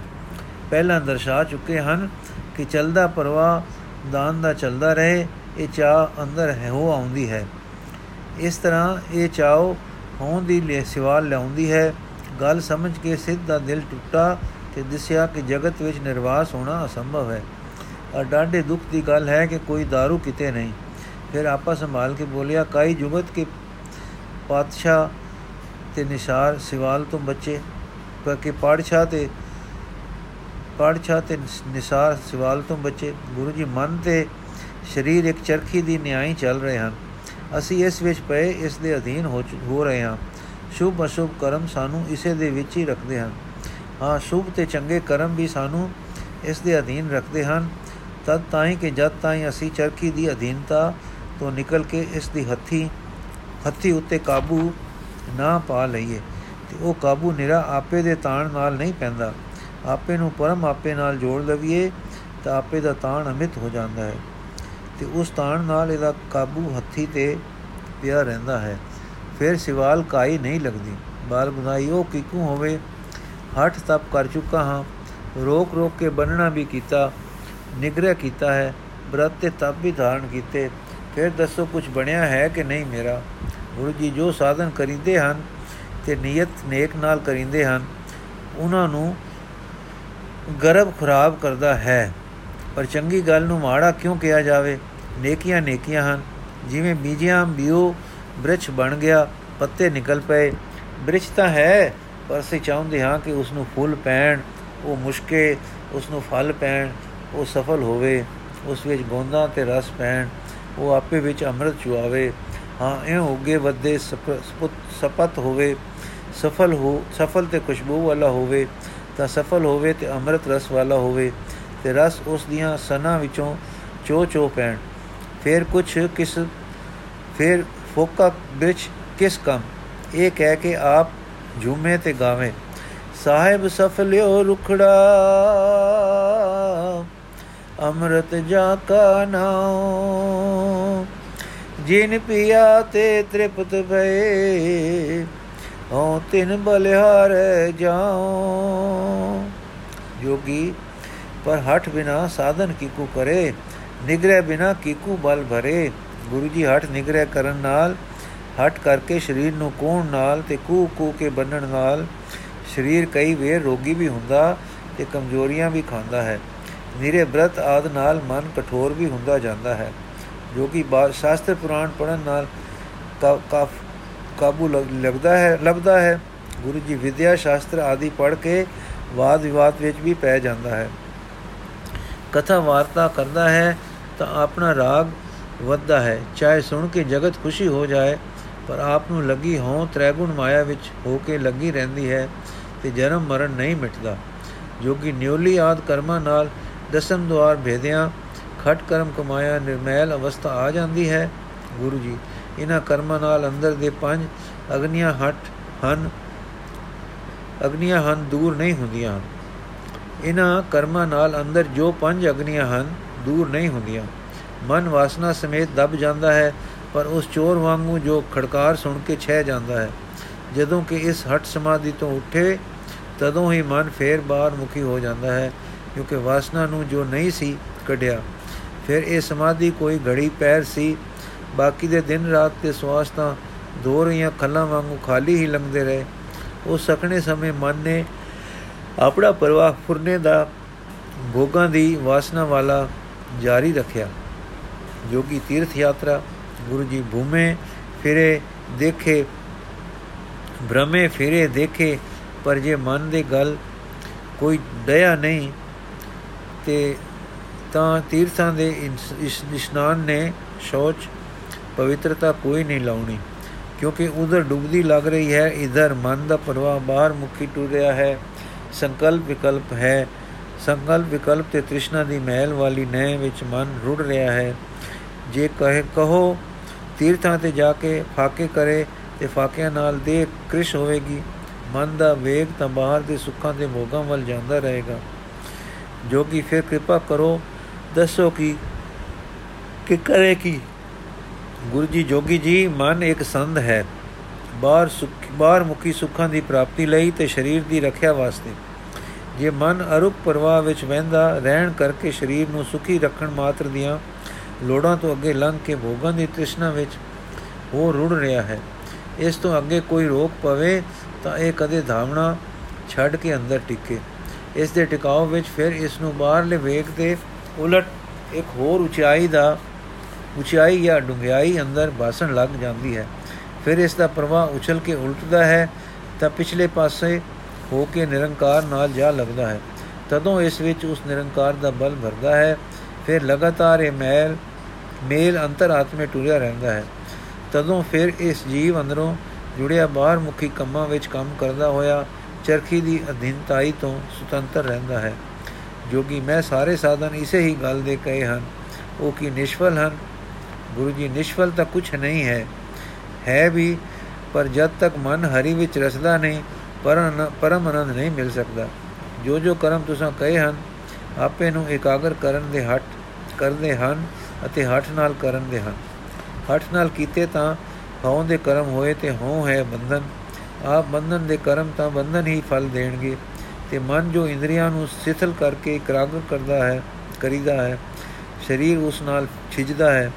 [0.72, 2.10] ਪਹਿਲਾਂ ਦਰਸਾ ਚੁੱਕੇ ਹਨ
[2.58, 3.64] ਕਿ ਚਲਦਾ ਪਰਵਾ
[4.12, 7.46] ਦਾਨ ਦਾ ਚੱਲਦਾ ਰਹੇ, ਇਹ ਚਾਹ ਅੰਦਰ ਹੈ ਹੋ ਆਉਂਦੀ ਹੈ।
[8.40, 9.78] ਇਸ ਤਰ੍ਹਾਂ ਇਹ ਚਾਹੋ
[10.22, 11.94] ਹੋਂ ਦੀ ਲੈ ਸਿਵਾਲ ਲਿਆਉਂਦੀ ਹੈ।
[12.42, 14.38] ਗੱਲ ਸਮਝ ਕੇ ਸਿੱਧ ਦਾ ਦਿਲ ਟੁੱਟਾ
[14.76, 17.42] ਤੇ ਦਿਸਿਆ ਕਿ ਜਗਤ ਵਿੱਚ ਨਿਰਵਾਸ ਹੋਣਾ ਅਸੰਭਵ ਹੈ।
[18.16, 20.72] ਔਰ ਡਾਢੇ ਦੁੱਖ ਦੀ ਗੱਲ ਹੈ ਕਿ ਕੋਈ दारू ਕਿਤੇ ਨਹੀਂ।
[21.34, 23.46] ਫਿਰ ਆਪਾ ਸੰਭਾਲ ਕੇ ਬੋਲਿਆ, ਕਾਈ ਜੁਗਤ ਕੇ
[24.50, 25.10] ਪਾਤਸ਼ਾਹ
[25.96, 27.60] ਤੇ ਨਿਸ਼ਾਰ ਸਿਵਾਲ ਤੋਂ ਬਚੇ?
[28.42, 29.30] ਕਿ ਪਾੜਸ਼ਾਹ ਤੇ
[30.78, 33.14] ਪਾੜਸ਼ਾਹ ਤੇ ਨਿਸ਼ਾਰ ਸਿਵਾਲ ਤੋਂ ਬਚੇ?
[33.36, 34.26] ਗੁਰੂ ਜੀ ਮਨ ਤੇ
[34.96, 36.92] ਸਰੀਰ ਇੱਕ ਚਰਖੀ ਦੀ ਨਿਆਈ ਚੱਲ ਰਹੇ ਹਨ।
[37.58, 39.26] ਅਸੀਂ ਇਸ ਵਿੱਚ ਪਏ, ਇਸ ਦੇ ਅਧੀਨ
[39.68, 40.18] ਹੋ ਰਹੇ ਹਾਂ।
[40.78, 43.32] ਸ਼ੁਭ ਅਸ਼ੁਭ ਕਰਮ ਸਾਨੂੰ ਇਸੇ ਦੇ ਵਿੱਚ ਹੀ ਰੱਖਦੇ ਹਨ।
[44.02, 45.90] ਹਾਂ, ਸ਼ੁਭ ਤੇ ਚੰਗੇ ਕਰਮ ਵੀ ਸਾਨੂੰ
[46.44, 47.70] ਇਸ ਦੇ ਅਧੀਨ ਰੱਖਦੇ ਹਨ।
[48.26, 50.94] ਤਦ ਤਾਈਂ ਕਿ ਜਦ ਤਾਈਂ ਅਸੀਂ ਚਰਖੀ ਦੀ ਅਧੀਨਤਾ
[51.40, 52.90] ਤੋਂ ਨਿਕਲ ਕੇ ਇਸ ਦੀ ਹੱਥੀ
[53.68, 54.74] ਹੱਥੀ ਉੱਤੇ ਕਾਬੂ
[55.38, 56.20] ਨਾ ਪਾ ਲਈਏ,
[56.70, 59.34] ਤੇ ਉਹ ਕਾਬੂ ਨਿਰਾ ਆਪੇ ਦੇ ਤਾਣ ਨਾਲ ਨਹੀਂ ਪੈਂਦਾ।
[59.86, 61.92] ਆਪੇ ਨੂੰ ਪਰਮ ਆਪੇ ਨਾਲ ਜੋੜ ਲਵੀਏ,
[62.44, 64.16] ਤਾਂ ਆਪੇ ਦਾ ਤਾਣ ਅਮਿਤ ਹੋ ਜਾਂਦਾ ਹੈ।
[65.00, 67.38] ਤੇ ਉਸ ਤਾਣ ਨਾਲ ਇਹਦਾ ਕਾਬੂ ਹੱਥੀ ਤੇ
[68.02, 68.78] ਪਿਆ ਰਹਿੰਦਾ ਹੈ।
[69.40, 70.92] ਫਿਰ ਸਿਵਾਲ ਕਾਈ ਨਹੀਂ ਲੱਗਦੀ।
[71.30, 72.80] ਬਾਲ ਗੁਨਾਈ ਉਹ ਕਿਕੂ ਹੋਵੇ?
[73.60, 74.84] ਹੱਠ ਤਪ ਕਰ ਚੁੱਕਾ ਹਾਂ।
[75.40, 77.12] ਰੋਕ ਰੋਕ ਕੇ ਬੰਨਣਾ ਵੀ ਕੀਤਾ,
[77.78, 78.74] ਨਿਗਰਹ ਕੀਤਾ ਹੈ।
[79.12, 80.70] ਬ੍ਰਤ ਤੇ ਤਪ ਵੀ ਧਾਰਨ ਕੀਤੇ।
[81.16, 83.22] ਫਿਰ ਦੱਸੋ ਕੁਝ ਬਣਿਆ ਹੈ ਕਿ ਨਹੀਂ ਮੇਰਾ?
[83.76, 85.42] ਗੁਰੂ ਜੀ ਜੋ ਸਾਧਨ ਕਰਿੰਦੇ ਹਨ
[86.06, 87.86] ਤੇ ਨੀਅਤ ਨੇਕ ਨਾਲ ਕਰਿੰਦੇ ਹਨ,
[88.58, 89.16] ਉਹਨਾਂ ਨੂੰ
[90.64, 92.12] ਗਰਭ ਖਰਾਬ ਕਰਦਾ ਹੈ।
[92.76, 94.78] ਪਰ ਚੰਗੀ ਗੱਲ ਨੂੰ ਮਾੜਾ ਕਿਉਂ ਕਿਹਾ ਜਾਵੇ?
[95.20, 96.22] ਨੇਕੀਆਂ ਨੇਕੀਆਂ ਹਨ।
[96.66, 97.96] ਜਿਵੇਂ ਬੀਜਿਆਂ ਬਿਓ
[98.40, 99.28] ਬ੍ਰਿਛ ਬਣ ਗਿਆ,
[99.60, 100.52] ਪੱਤੇ ਨਿਕਲ ਪਏ।
[101.00, 101.94] ਬ੍ਰਿਛ ਤਾਂ ਹੈ,
[102.30, 104.40] ਪਰ ਅਸੀਂ ਚਾਹੁੰਦੇ ਹਾਂ ਕਿ ਉਸ ਨੂੰ ਫੁੱਲ ਪੈਣ।
[104.84, 105.56] ਉਹ ਮੁਸ਼ਕੇ
[105.94, 106.90] ਉਸ ਨੂੰ ਫਲ ਪੈਣ।
[107.34, 108.24] ਉਹ ਸਫਲ ਹੋਵੇ,
[108.66, 110.28] ਉਸ ਵਿੱਚ ਗੋਂਦਾਂ ਤੇ ਰਸ ਪੈਣ।
[110.78, 112.32] ਉਹ ਆਪੇ ਵਿੱਚ ਅੰਮ੍ਰਿਤ ਚੁਆਵੇ
[112.82, 113.98] ਹਾਂ ਇਹ ਹੋਗੇ ਵੱਡੇ
[115.02, 115.76] ਸਪਤ ਹੋਵੇ।
[116.36, 118.66] ਸਫਲ ਹੋ, ਸਫਲ ਤੇ ਖੁਸ਼ਬੂ ਵਾਲਾ ਹੋਵੇ।
[119.18, 121.32] ਤਾਂ ਸਫਲ ਹੋਵੇ ਤੇ ਅੰਮ੍ਰਿਤ ਰਸ ਵਾਲਾ ਹੋਵੇ।
[121.86, 123.56] ਤੇ ਰਸ ਉਸ ਦੀਆਂ ਸਨਾ ਵਿੱਚੋਂ
[124.06, 124.78] ਚੋ ਚੋ ਪੈਣ।
[125.44, 126.38] ਫਿਰ ਕੁਛ ਕਿਸ,
[127.38, 127.64] ਫਿਰ
[127.96, 129.62] ਫੋਕਾ ਵਿੱਚ ਕਿਸ ਕੰਮ?
[130.16, 131.10] ਇਹ ਕਹਿ ਕੇ ਆਪ
[131.64, 132.52] ਝੂਮੇ ਤੇ ਗਾਵੇ,
[133.24, 134.96] ਸਾਹਿਬ ਸਫਲਿਓ ਰੁਖੜਾ,
[137.82, 141.06] ਅੰਮ੍ਰਿਤ ਜਾ ਕਾ ਨਾਮ
[141.86, 145.24] ਜਿਨ ਪਿਆ ਤੇ ਤ੍ਰਿਪਤ ਭਏ
[145.92, 147.32] ਹਉ ਤਿਨ ਬਲਿਹਾਰ
[147.80, 149.44] ਜਾਉ।
[150.22, 150.74] ਜੋਗੀ
[151.46, 153.54] ਪਰ ਹਟ ਬਿਨਾ ਸਾਧਨ ਕੀਕੂ ਕਰੇ
[154.06, 155.92] ਨਿਗਰਹ ਬਿਨਾ ਕੀਕੂ ਬਲ ਭਰੇ
[156.30, 157.96] ਗੁਰੂ ਜੀ ਹਟ ਨਿਗਰਹ ਕਰਨ ਨਾਲ
[158.60, 162.06] ਹਟ ਕਰਕੇ ਸਰੀਰ ਨੂੰ ਕੋਣ ਨਾਲ ਤੇ ਕੂ ਕੂ ਕੇ ਬੰਨਣ ਨਾਲ
[162.76, 164.56] ਸਰੀਰ ਕਈ ਵੇਰ ਰੋਗੀ ਵੀ ਹੁੰਦਾ
[164.98, 166.40] ਤੇ ਕਮਜ਼ੋਰੀਆਂ ਵੀ ਖਾਂਦਾ ਹੈ
[167.00, 169.92] ਨੀਰੇ ਬ੍ਰਤ ਆਦ ਨਾਲ ਮਨ ਕਠੋਰ ਵੀ ਹੁੰਦਾ ਜਾਂਦਾ ਹੈ
[170.56, 172.48] ਜੋ ਕਿ ਸ਼ਾਸਤਰ ਪੁਰਾਣ ਪੜਨ ਨਾਲ
[174.40, 176.20] ਕਾਬੂ ਲੱਗਦਾ ਹੈ ਲੱਭਦਾ ਹੈ
[176.64, 178.66] ਗੁਰੂ ਜੀ ਵਿਦਿਆ ਸ਼ਾਸਤਰ ਆਦਿ ਪੜ ਕੇ
[179.16, 180.88] ਵਾਦ ਵਿਵਾਦ ਵਿੱਚ ਵੀ ਪੈ ਜਾਂਦਾ ਹੈ
[182.34, 183.78] ਕਥਾ ਵਾਰਤਾ ਕਰਦਾ ਹੈ
[184.20, 185.08] ਤਾਂ ਆਪਣਾ ਰਾਗ
[185.64, 188.18] ਵੱਧਦਾ ਹੈ। ਚਾਹੇ ਸੁਣ ਕੇ ਜਗਤ ਖੁਸ਼ੀ ਹੋ ਜਾਏ,
[188.68, 192.28] ਪਰ ਆਪ ਨੂੰ ਲੱਗੀ ਹੋਂ ਤ੍ਰੈਗੁਣ ਮਾਇਆ ਵਿੱਚ ਹੋ ਕੇ ਲੱਗੀ ਰਹਿੰਦੀ ਹੈ
[192.84, 194.16] ਤੇ ਜਨਮ ਮਰਨ ਨਹੀਂ ਮਿਟਦਾ।
[194.82, 196.50] ਜੋ ਕਿ ਨਿਉਲੀ ਆਦ ਕਰਮਾਂ ਨਾਲ
[196.92, 198.10] ਦਸਮ ਦਵਾਰ ਭੇਦਿਆਂ
[198.66, 201.30] ਖਟ ਕਰਮ ਕਮਾਇਆ ਨਿਰਮੈਲ ਅਵਸਥਾ ਆ ਜਾਂਦੀ ਹੈ।
[201.80, 202.18] ਗੁਰੂ ਜੀ,
[202.60, 204.26] ਇਹਨਾਂ ਕਰਮਾਂ ਨਾਲ ਅੰਦਰ ਦੇ ਪੰਜ
[204.76, 205.36] ਅਗਨੀਆਂ ਹਟ
[205.86, 206.10] ਹਨ,
[207.66, 209.20] ਅਗਨੀਆਂ ਹਨ ਦੂਰ ਨਹੀਂ ਹੁੰਦੀਆਂ।
[210.26, 212.90] ਇਹਨਾਂ ਕਰਮਾਂ ਨਾਲ ਅੰਦਰ ਜੋ ਪੰਜ ਅਗਨੀਆਂ ਹਨ,
[213.26, 214.04] ਦੂਰ ਨਹੀਂ ਹੁੰਦੀਆਂ।
[214.64, 216.54] ਮਨ ਵਾਸਨਾ ਸਮੇਤ ਦਬ ਜਾਂਦਾ ਹੈ,
[216.94, 219.90] ਪਰ ਉਸ ਚੋਰ ਵਾਂਗੂ ਜੋ ਖੜਕਾਰ ਸੁਣ ਕੇ ਛਹਿ ਜਾਂਦਾ ਹੈ।
[220.56, 222.58] ਜਦੋਂ ਕਿ ਇਸ ਹਟ ਸਮਾਧੀ ਤੋਂ ਉੱਠੇ,
[223.20, 225.52] ਤਦੋਂ ਹੀ ਮਨ ਫੇਰ ਬਾਹਰ ਮੁਖੀ ਹੋ ਜਾਂਦਾ ਹੈ,
[225.94, 227.58] ਕਿਉਂਕਿ ਵਾਸਨਾ ਨੂੰ ਜੋ ਨਹੀਂ ਸੀ
[227.88, 228.22] ਕੱਢਿਆ।
[228.88, 230.98] ਫਿਰ ਇਹ ਸਮਾਧੀ ਕੋਈ ਘੜੀ ਪੈਰ ਸੀ।
[231.56, 233.36] ਬਾਕੀ ਦੇ ਦਿਨ ਰਾਤ ਤੇ ਸਵਾਸ ਤਾਂ
[233.84, 236.06] ਦੋ ਰਹੀਆਂ ਖੱਲਾਂ ਵਾਂਗੂ ਖਾਲੀ ਹੀ ਲੰਘਦੇ ਰਹੇ।
[236.68, 238.06] ਉਹ ਸਕਣੇ ਸਮੇਂ ਮਨ ਨੇ
[239.00, 240.50] ਆਪਣਾ ਪਰਵਾਹ ਫੁਰਨੇ ਦਾ
[241.34, 242.88] ਭੋਗਾਂ ਦੀ ਵਾਸਨਾ ਵਾਲਾ
[243.42, 244.08] ਜਾਰੀ ਰੱਖਿਆ।
[245.12, 246.22] ਜੋਗੀ ਤੀਰਥ ਯਾਤਰਾ,
[246.70, 247.56] ਗੁਰੂ ਜੀ ਭੂਮੇ
[248.04, 248.42] ਫਿਰੇ
[248.80, 249.26] ਦੇਖੇ
[250.70, 252.00] ਭ੍ਰਮੇ ਫਿਰੇ ਦੇਖੇ,
[252.46, 253.56] ਪਰ ਜੇ ਮਨ ਦੇ ਗੱਲ
[254.40, 255.52] ਕੋਈ ਦਇਆ ਨਹੀਂ,
[256.66, 256.96] ਤੇ
[257.74, 259.14] ਤਾਂ ਤੀਰਥਾਂ ਦੇ ਇਸ,
[259.54, 260.96] ਇਸ਼ਨਾਨ ਨੇ ਸ਼ੌਚ,
[261.78, 263.18] ਪਵਿੱਤਰਤਾ ਕੋਈ ਨਹੀਂ ਲਾਉਣੀ।
[263.80, 268.18] ਕਿਉਂਕਿ ਉਧਰ ਡੁੱਬਦੀ ਲੱਗ ਰਹੀ ਹੈ, ਇਧਰ ਮਨ ਦਾ ਪ੍ਰਵਾਹ ਬਾਹਰ ਮੁਖੀ ਟੁਰ ਰਿਹਾ ਹੈ।
[268.76, 270.08] ਸੰਕਲਪ ਵਿਕਲਪ ਹੈ।
[270.66, 274.56] ਸੰਕਲਪ ਵਿਕਲਪ ਤੇ ਤ੍ਰਿਸ਼ਨਾ ਦੀ ਮਹਿਲ ਵਾਲੀ ਨਹਿ ਵਿੱਚ ਮਨ ਰੁੜ ਰਿਹਾ ਹੈ।
[275.34, 276.38] ਜੇ ਕਹੇ, ਕਹੋ,
[277.00, 278.86] ਤੀਰਥਾਂ ਤੇ ਜਾ ਕੇ ਫਾਕੇ ਕਰੇ
[279.20, 281.22] ਤੇ ਫਾਕਿਆਂ ਨਾਲ ਦੇ ਕ੍ਰਿਸ਼ ਹੋਵੇਗੀ।
[281.74, 285.00] ਮਨ ਦਾ ਵੇਗ ਤਾਂ ਬਾਹਰ ਦੇ ਸੁੱਖਾਂ ਦੇ ਮੋਗਾਂ ਵੱਲ ਜਾਂਦਾ ਰਹੇਗਾ।
[286.12, 287.42] ਜੋ ਕਿ ਫਿਰ ਕਿਰਪਾ ਕਰੋ,
[287.96, 288.56] ਦੱਸੋ ਕਿ
[289.88, 290.60] ਕਿ ਕਰੇ ਕੀ?
[291.66, 293.86] ਗੁਰੂ ਜੀ, ਜੋਗੀ ਜੀ, ਮਨ ਇੱਕ ਸੰਧ ਹੈ।
[294.56, 298.50] ਬਾਹਰ ਸੁਖ, ਬਾਹਰ ਮੁਖੀ ਸੁੱਖਾਂ ਦੀ ਪ੍ਰਾਪਤੀ ਲਈ ਤੇ ਸਰੀਰ ਦੀ ਰੱਖਿਆ ਵਾਸਤੇ।
[299.40, 303.98] ਜੇ ਮਨ ਅਰੁਪ ਪ੍ਰਵਾਹ ਵਿੱਚ ਵਹਿੰਦਾ, ਰਹਿਣ ਕਰਕੇ ਸਰੀਰ ਨੂੰ ਸੁਖੀ ਰੱਖਣ ਮਾਤਰ ਦੀਆਂ
[304.64, 306.92] ਲੋੜਾਂ ਤੋਂ ਅੱਗੇ ਲੰਘ ਕੇ ਭੋਗਾਂ ਦੀ ਤ੍ਰਿਸ਼ਨਾ ਵਿੱਚ
[307.74, 308.60] ਉਹ ਰੁੜ ਰਿਹਾ ਹੈ।
[309.20, 310.82] ਇਸ ਤੋਂ ਅੱਗੇ ਕੋਈ ਰੋਕ ਪਵੇ
[311.24, 312.36] ਤਾਂ ਇਹ ਕਦੇ ਧਾਵਣਾ
[312.90, 313.98] ਛੱਡ ਕੇ ਅੰਦਰ ਟਿਕੇ।
[314.56, 317.18] ਇਸ ਦੇ ਟਿਕਾਉ ਵਿੱਚ ਫਿਰ ਇਸ ਨੂੰ ਬਾਹਰਲੇ ਵੇਗ ਤੇ
[317.60, 317.86] ਉਲਟ
[318.34, 319.58] ਇੱਕ ਹੋਰ ਉਚਾਈ ਦਾ
[320.38, 323.06] ਉਚਾਈ ਜਾਂ ਡੁੰਗਿਆਈ ਅੰਦਰ ਬਾਸਣ ਲੱਗ ਜਾਂਦੀ ਹੈ।
[323.66, 325.70] ਫਿਰ ਇਸ ਦਾ ਪ੍ਰਵਾਹ ਉਛਲ ਕੇ ਉਲਟਦਾ ਹੈ
[326.20, 327.22] ਤਾਂ ਪਿਛਲੇ ਪਾਸੇ
[327.72, 329.60] ਹੋ ਕੇ ਨਿਰੰਕਾਰ ਨਾਲ ਜਾ ਲੱਗਦਾ ਹੈ।
[330.10, 332.58] ਤਦੋਂ ਇਸ ਵਿੱਚ ਉਸ ਨਿਰੰਕਾਰ ਦਾ ਬਲ ਭਰਦਾ ਹੈ।
[333.08, 334.36] ਫਿਰ ਲਗਾਤਾਰ ਇਹ ਮੈਲ,
[335.04, 336.84] ਮੇਲ ਅੰਤਰ ਆਤਮੇ ਟੁਰਿਆ ਰਹਿੰਦਾ ਹੈ।
[337.52, 339.16] ਤਦੋਂ ਫਿਰ ਇਸ ਜੀਵ ਅੰਦਰੋਂ
[339.58, 342.06] ਜੁੜਿਆ ਬਾਹਰ ਮੁਖੀ ਕੰਮਾਂ ਵਿੱਚ ਕੰਮ ਕਰਦਾ ਹੋਇਆ
[342.46, 345.14] ਚਰਖੀ ਦੀ ਅਧੀਨਤਾਈ ਤੋਂ ਸੁਤੰਤਰ ਰਹਿੰਦਾ ਹੈ।
[345.92, 348.42] ਜੋਗੀ ਮੈਂ ਸਾਰੇ ਸਾਧਨ ਇਸੇ ਹੀ ਗੱਲ ਦੇ ਕਹੇ ਹਨ।
[349.00, 349.98] ਉਹ ਕੀ ਨਿਸ਼ਫਲ ਹਨ?
[350.76, 352.46] ਗੁਰੂ ਜੀ, ਨਿਸ਼ਫਲ ਤਾਂ ਕੁਝ ਨਹੀਂ ਹੈ।
[353.28, 353.78] ਹੈ ਵੀ,
[354.34, 356.42] ਪਰ ਜਦ ਤੱਕ ਮਨ ਹਰੀ ਵਿੱਚ ਰਸਦਾ ਨਹੀਂ
[356.86, 358.68] ਪਰਮ ਆਨੰਦ ਨਹੀਂ ਮਿਲ ਸਕਦਾ।
[359.26, 360.56] ਜੋ ਜੋ ਕਰਮ ਤੁਸੀਂ ਕਹੇ ਹਨ,
[361.18, 362.84] ਆਪੇ ਨੂੰ ਇਕਾਗਰ ਕਰਨ ਦੇ ਹੱਟ
[363.38, 364.04] ਕਰਦੇ ਹਨ
[364.46, 365.74] ਅਤੇ ਹੱਠ ਨਾਲ ਕਰਨ ਦੇ ਹਨ।
[366.52, 367.56] ਹੱਠ ਨਾਲ ਕੀਤੇ ਤਾਂ
[368.06, 370.02] ਹਉ ਦੇ ਕਰਮ ਹੋਏ ਤੇ ਹਉ ਹੈ ਬੰਧਨ।
[370.66, 373.16] ਆਪ ਬੰਧਨ ਦੇ ਕਰਮ ਤਾਂ ਬੰਧਨ ਹੀ ਫਲ ਦੇਣਗੇ
[373.72, 376.82] ਤੇ ਮਨ ਜੋ ਇੰਦਰੀਆਂ ਨੂੰ ਸਿਥਲ ਕਰਕੇ ਇਕਰਾਗਰ ਕਰਦਾ ਹੈ
[377.20, 377.78] ਕਰੀਦਾ ਹੈ,
[378.48, 380.12] ਸਰੀਰ ਉਸ ਨਾਲ ਛਿਜਦਾ ਹੈ।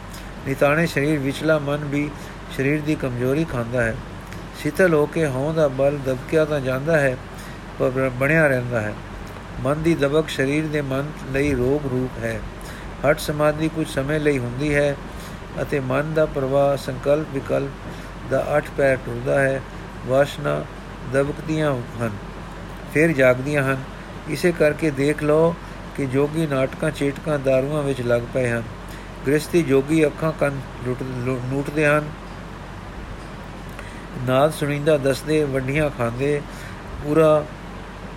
[0.49, 2.11] ਨਿਤਾਣੇ ਸਰੀਰ ਵਿਚਲਾ ਮਨ ਵੀ
[2.57, 3.95] ਸਰੀਰ ਦੀ ਕਮਜ਼ੋਰੀ ਖਾਂਦਾ ਹੈ।
[4.59, 7.17] ਸਿਥਲ ਹੋ ਕੇ ਹਉ ਦਾ ਬਲ ਦਬਕਿਆ ਤਾਂ ਜਾਂਦਾ ਹੈ,
[7.79, 8.95] ਪਰ ਬਣਿਆ ਰਹਿੰਦਾ ਹੈ।
[9.61, 12.41] ਮਨ ਦੀ ਦਬਕ ਸਰੀਰ ਦੇ ਮਨ ਲਈ ਰੋਗ ਰੂਪ ਹੈ।
[13.01, 14.95] ਹਟ ਸਮਾਧੀ ਕੁਝ ਸਮੇਂ ਲਈ ਹੁੰਦੀ ਹੈ
[15.63, 19.61] ਅਤੇ ਮਨ ਦਾ ਪ੍ਰਵਾਹ ਸੰਕਲਪ ਵਿਕਲਪ ਦਾ ਅਠ ਪੈਰ ਟੁਰਦਾ ਹੈ,
[20.07, 20.63] ਵਾਸ਼ਨਾ
[21.13, 22.11] ਦਬਕਦੀਆਂ ਹਨ,
[22.95, 23.83] ਫਿਰ ਜਾਗਦੀਆਂ ਹਨ।
[24.29, 25.55] ਇਸੇ ਕਰਕੇ ਦੇਖ ਲਓ
[25.97, 28.63] ਕਿ ਜੋਗੀ ਨਾਟਕਾਂ ਚੇਟਕਾਂ ਦਾਰੂਆਂ ਵਿੱਚ ਲੱਗ ਪਏ ਹਨ।
[29.27, 32.09] ਗ੍ਰਸਤੀ ਜੋਗੀ ਅੱਖਾਂ ਕੰਨ ਲੁੱਟਦੇ ਹਨ।
[34.27, 36.41] ਨਾਦ ਸੁਣੀਂਦਾ ਦੱਸਦੇ, ਵੱਡੀਆਂ ਖਾਂਦੇ,
[37.05, 37.45] ਪੂਰਾ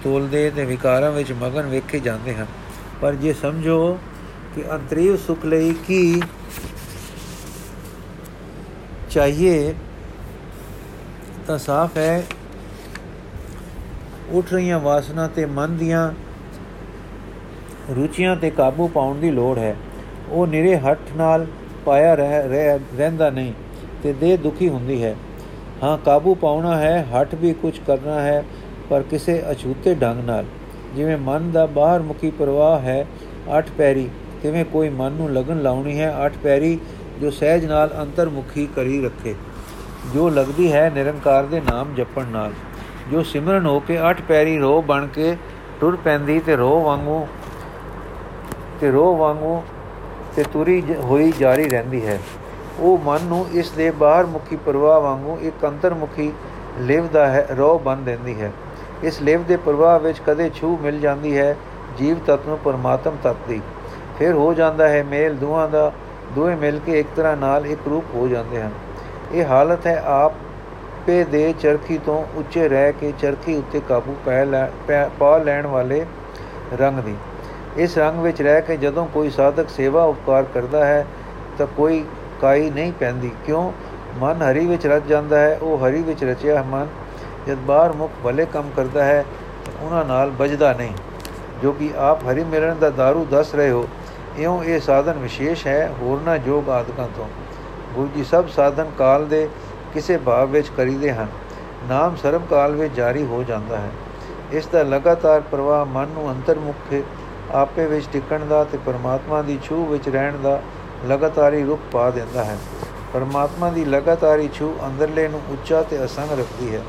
[0.03, 2.45] ਤੋਲਦੇ ਤੇ ਵਿਕਾਰਾਂ ਵਿੱਚ ਮਗਨ ਵੇਖੇ ਜਾਂਦੇ ਹਨ।
[3.01, 3.99] ਪਰ ਜੇ ਸਮਝੋ
[4.55, 6.21] ਕਿ ਅੰਤਰੀਵ ਸੁਖ ਲਈ ਕੀ
[9.09, 9.73] ਚਾਹੀਏ,
[11.47, 12.23] ਤਾਂ ਸਾਫ਼ ਹੈ,
[14.29, 16.11] ਉੱਠ ਰਹੀਆਂ ਵਾਸਨਾ ਤੇ ਮਨ ਦੀਆਂ
[17.95, 19.75] ਰੁਚੀਆਂ ਤੇ ਕਾਬੂ ਪਾਉਣ ਦੀ ਲੋੜ ਹੈ।
[20.29, 21.47] ਉਹ ਨਿਰੇ ਹੱਠ ਨਾਲ
[21.85, 23.53] ਪਾਇਆ ਰਹਿ ਰਹਿੰਦਾ ਨਹੀਂ
[24.03, 25.15] ਤੇ ਦੇਹ ਦੁਖੀ ਹੁੰਦੀ ਹੈ।
[25.83, 28.43] ਹਾਂ, ਕਾਬੂ ਪਾਉਣਾ ਹੈ ਹੱਠ ਵੀ ਕੁਝ ਕਰਨਾ ਹੈ,
[28.89, 30.45] ਪਰ ਕਿਸੇ ਅਛੂਤੇ ਢੰਗ ਨਾਲ।
[30.95, 33.05] ਜਿਵੇਂ ਮਨ ਦਾ ਬਾਹਰ ਮੁਖੀ ਪ੍ਰਵਾਹ ਹੈ,
[33.57, 34.09] ਅੱਠ ਪੈਰੀ
[34.41, 36.79] ਕਿਵੇਂ ਕੋਈ ਮਨ ਨੂੰ ਲਗਨ ਲਾਉਣੀ ਹੈ, ਅੱਠ ਪੈਰੀ
[37.21, 39.35] ਜੋ ਸਹਿਜ ਨਾਲ ਅੰਤਰਮੁਖੀ ਕਰੀ ਰੱਖੇ।
[40.13, 42.51] ਜੋ ਲੱਗਦੀ ਹੈ, ਨਿਰੰਕਾਰ ਦੇ ਨਾਮ ਜਪਣ ਨਾਲ।
[43.11, 45.35] ਜੋ ਸਿਮਰਨ ਹੋ ਕੇ ਅੱਠ ਪੈਰੀ ਰੋ ਬਣ ਕੇ
[45.81, 47.27] ਟੁਰ ਪੈਂਦੀ ਤੇ ਰੋ ਵਾਂਗੂ,
[48.81, 49.63] ਤੇ ਰੋ ਵਾਂਗੂ
[50.35, 52.19] ਤੇ ਤੁਰੀ ਹੋਈ ਜਾਰੀ ਰਹਿੰਦੀ ਹੈ।
[52.79, 56.31] ਉਹ ਮਨ ਨੂੰ ਇਸ ਦੇ ਬਾਹਰ ਮੁਖੀ ਪ੍ਰਵਾਹ ਵਾਂਗੂ ਇੱਕ ਅੰਤਰਮੁਖੀ
[56.79, 58.51] ਲਿਵ ਦਾ ਹੈ ਰੋ ਬਣ ਦਿੰਦੀ ਹੈ।
[59.03, 61.55] ਇਸ ਲਿਵ ਦੇ ਪ੍ਰਵਾਹ ਵਿੱਚ ਕਦੇ ਛੂ ਮਿਲ ਜਾਂਦੀ ਹੈ,
[61.97, 63.61] ਜੀਵ ਤਤ ਨੂੰ ਪਰਮਾਤਮ ਤਤ ਦੀ।
[64.19, 65.91] ਫਿਰ ਹੋ ਜਾਂਦਾ ਹੈ ਮੇਲ ਦੋਹਾਂ ਦਾ,
[66.35, 68.71] ਦੋਵੇਂ ਮਿਲ ਕੇ ਇੱਕ ਤਰ੍ਹਾਂ ਨਾਲ ਇੱਕ ਰੂਪ ਹੋ ਜਾਂਦੇ ਹਨ।
[69.31, 70.33] ਇਹ ਹਾਲਤ ਹੈ ਆਪ
[71.05, 74.15] ਪੇ ਦੇ ਚਰਖੀ ਤੋਂ ਉੱਚੇ ਰਹਿ ਕੇ ਚਰਖੀ ਉੱਤੇ ਕਾਬੂ
[75.19, 76.05] ਪਾ ਲੈਣ ਵਾਲੇ
[76.79, 77.15] ਰੰਗ ਦੀ।
[77.77, 81.05] ਇਸ ਰੰਗ ਵਿੱਚ ਰਹਿ ਕੇ ਜਦੋਂ ਕੋਈ ਸਾਧਕ ਸੇਵਾ ਉਪਕਾਰ ਕਰਦਾ ਹੈ,
[81.57, 82.03] ਤਾਂ ਕੋਈ
[82.41, 83.71] ਕਾਈ ਨਹੀਂ ਪੈਂਦੀ, ਕਿਉਂ?
[84.19, 86.87] ਮਨ ਹਰੀ ਵਿੱਚ ਰਚ ਜਾਂਦਾ ਹੈ, ਉਹ ਹਰੀ ਵਿੱਚ ਰਚਿਆ ਮਨ।
[87.47, 89.25] ਜਦ ਬਾਹਰ ਮੁਖ ਭਲੇ ਕੰਮ ਕਰਦਾ ਹੈ
[89.81, 90.93] ਉਹਨਾਂ ਨਾਲ ਵੱਜਦਾ ਨਹੀਂ।
[91.61, 93.87] ਜੋ ਕਿ ਆਪ ਹਰੀ ਮਿਲਣ ਦਾ दारू ਦੱਸ ਰਹੇ ਹੋ,
[94.37, 97.27] ਇਉਂ ਇਹ ਸਾਧਨ ਵਿਸ਼ੇਸ਼ ਹੈ, ਹੋਰਨਾ ਜੋਗ ਆਦਿਕਾਂ ਤੋਂ।
[97.95, 99.49] ਗੁਰੂ ਜੀ ਸਭ ਸਾਧਨ ਕਾਲ ਦੇ
[99.93, 101.27] ਕਿਸੇ ਭਾਵ ਵਿੱਚ ਕਰੀਦੇ ਹਨ।
[101.89, 103.89] ਨਾਮ ਸਰਬ ਕਾਲ ਵਿੱਚ ਜਾਰੀ ਹੋ ਜਾਂਦਾ ਹੈ।
[104.51, 106.95] ਇਸ ਦਾ ਲਗਾਤਾਰ ਪ੍ਰਵਾਹ ਮਨ ਨੂੰ ਅੰਤਰਮੁਖ,
[107.51, 110.61] ਆਪੇ ਵਿੱਚ ਟਿਕਣ ਦਾ ਤੇ ਪਰਮਾਤਮਾ ਦੀ ਛੂ ਵਿੱਚ ਰਹਿਣ ਦਾ
[111.05, 112.57] ਲਗਾਤਾਰੀ ਰੁਖ ਪਾ ਦਿੰਦਾ ਹੈ।
[113.13, 116.81] ਪਰਮਾਤਮਾ ਦੀ ਲਗਾਤਾਰੀ ਛੂ ਅੰਦਰਲੇ ਨੂੰ ਉੱਚਾ ਤੇ ਅਸੰਗ ਰੱਖਦੀ ਹੈ।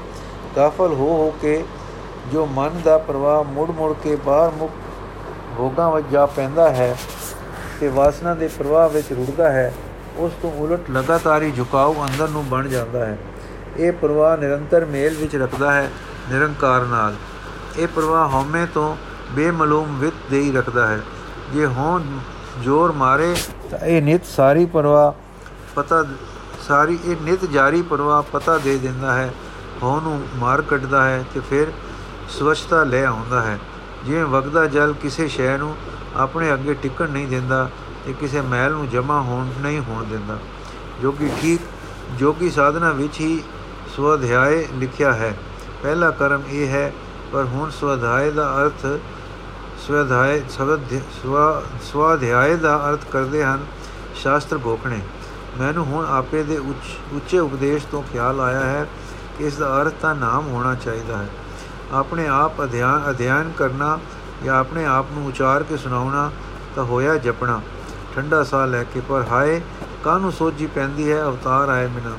[0.56, 1.64] ਕਾਫਲ ਹੋ ਹੋ ਕੇ
[2.32, 4.70] ਜੋ ਮਨ ਦਾ ਪ੍ਰਵਾਹ ਮੁੜ ਮੁੜ ਕੇ ਬਾਹਰ ਮੁਖ
[5.58, 6.96] ਭੋਗਾਂ ਵਿੱਚ ਜਾ ਪੈਂਦਾ ਹੈ
[7.80, 9.72] ਤੇ ਵਾਸਨਾ ਦੇ ਪ੍ਰਵਾਹ ਵਿੱਚ ਰੁੜਦਾ ਹੈ,
[10.16, 13.18] ਉਸ ਤੋਂ ਉਲਟ ਲਗਾਤਾਰੀ ਝੁਕਾਓ ਅੰਦਰ ਨੂੰ ਬਣ ਜਾਂਦਾ ਹੈ।
[13.76, 15.90] ਇਹ ਪ੍ਰਵਾਹ ਨਿਰੰਤਰ ਮੇਲ ਵਿੱਚ ਰੱਖਦਾ ਹੈ,
[16.30, 17.14] ਨਿਰੰਕਾਰ ਨਾਲ।
[17.78, 18.96] ਇਹ ਪ੍ਰਵਾਹ ਹਉਮੈ ਤੋਂ
[19.32, 21.00] ਬੇਮਲੂਮ ਵਿਤ ਦੇਈ ਰੱਖਦਾ ਹੈ।
[21.52, 22.00] ਜੇ ਹੋਂ
[22.62, 23.34] ਜ਼ੋਰ ਮਾਰੇ
[23.84, 25.12] ਇਹ ਨਿਤ ਸਾਰੀ ਪ੍ਰਵਾਹ
[25.74, 26.04] ਪਤਾ
[26.68, 29.34] ਸਾਰੀ ਇਹ ਨਿਤ ਜਾਰੀ ਪ੍ਰਵਾਹ ਪਤਾ ਦੇ ਦਿੰਦਾ ਹੈ
[29.82, 31.66] ਹੋਂ ਨੂੰ ਮਾਰ ਕੱਢਦਾ ਹੈ ਤੇ ਫਿਰ
[32.28, 33.58] ਸਵਛਤਾ ਲੈ ਆਉਂਦਾ ਹੈ।
[34.04, 35.76] ਜਿਵੇਂ ਵਗਦਾ ਜਲ ਕਿਸੇ ਸ਼ੈ ਨੂੰ
[36.16, 37.70] ਆਪਣੇ ਅੱਗੇ ਟਿਕਣ ਨਹੀਂ ਦਿੰਦਾ
[38.06, 40.38] ਤੇ ਕਿਸੇ ਮੈਲ ਨੂੰ ਜਮਾ ਹੋਣ ਨਹੀਂ ਹੋਣ ਦਿੰਦਾ।
[41.02, 41.60] ਜੋ ਕਿ ਠੀਕ,
[42.18, 43.42] ਜੋਗੀ ਸਾਧਨਾ ਵਿੱਚ ਹੀ
[43.96, 45.34] ਸਵਧਿਆਏ ਲਿਖਿਆ ਹੈ।
[45.82, 46.92] ਪਹਿਲਾ ਕਰਮ ਇਹ ਹੈ,
[47.32, 48.86] ਪਰ ਹੁਣ ਸਵਧਾਇ ਦਾ ਅਰਥ
[49.86, 50.40] ਸਵਧਾਇ
[51.92, 53.64] ਸਵਧਿਆਏ ਦਾ ਅਰਥ ਕਰਦੇ ਹਨ,
[54.14, 55.00] ਸ਼ਾਸਤਰ ਗੋਖਣੇ
[55.60, 58.86] ਮੈਨੂੰ ਹੁਣ ਆਪੇ ਦੇ ਉੱਚ, ਉੱਚੇ ਉਪਦੇਸ਼ ਤੋਂ ਖਿਆਲ ਆਇਆ ਹੈ
[59.38, 61.28] ਕਿ ਇਸ ਦਾ ਅਰਥ ਤਾਂ ਨਾਮ ਹੋਣਾ ਚਾਹੀਦਾ ਹੈ।
[61.92, 63.98] ਆਪਣੇ ਆਪ ਅਧਿਆਨ, ਅਧਿਐਨ ਕਰਨਾ
[64.44, 66.30] ਜਾਂ ਆਪਣੇ ਆਪ ਨੂੰ ਉਚਾਰ ਕੇ ਸੁਣਾਉਣਾ
[66.76, 67.60] ਤਾਂ ਹੋਇਆ ਜਪਣਾ।
[68.14, 69.60] ਠੰਡਾ ਸਾਹ ਲੈ ਕੇ, ਪਰ ਹਾਏ,
[70.04, 72.16] ਕਾਹਨੂੰ ਸੋਝੀ ਪੈਂਦੀ ਹੈ, ਅਵਤਾਰ ਆਏ ਬਿਨਾ।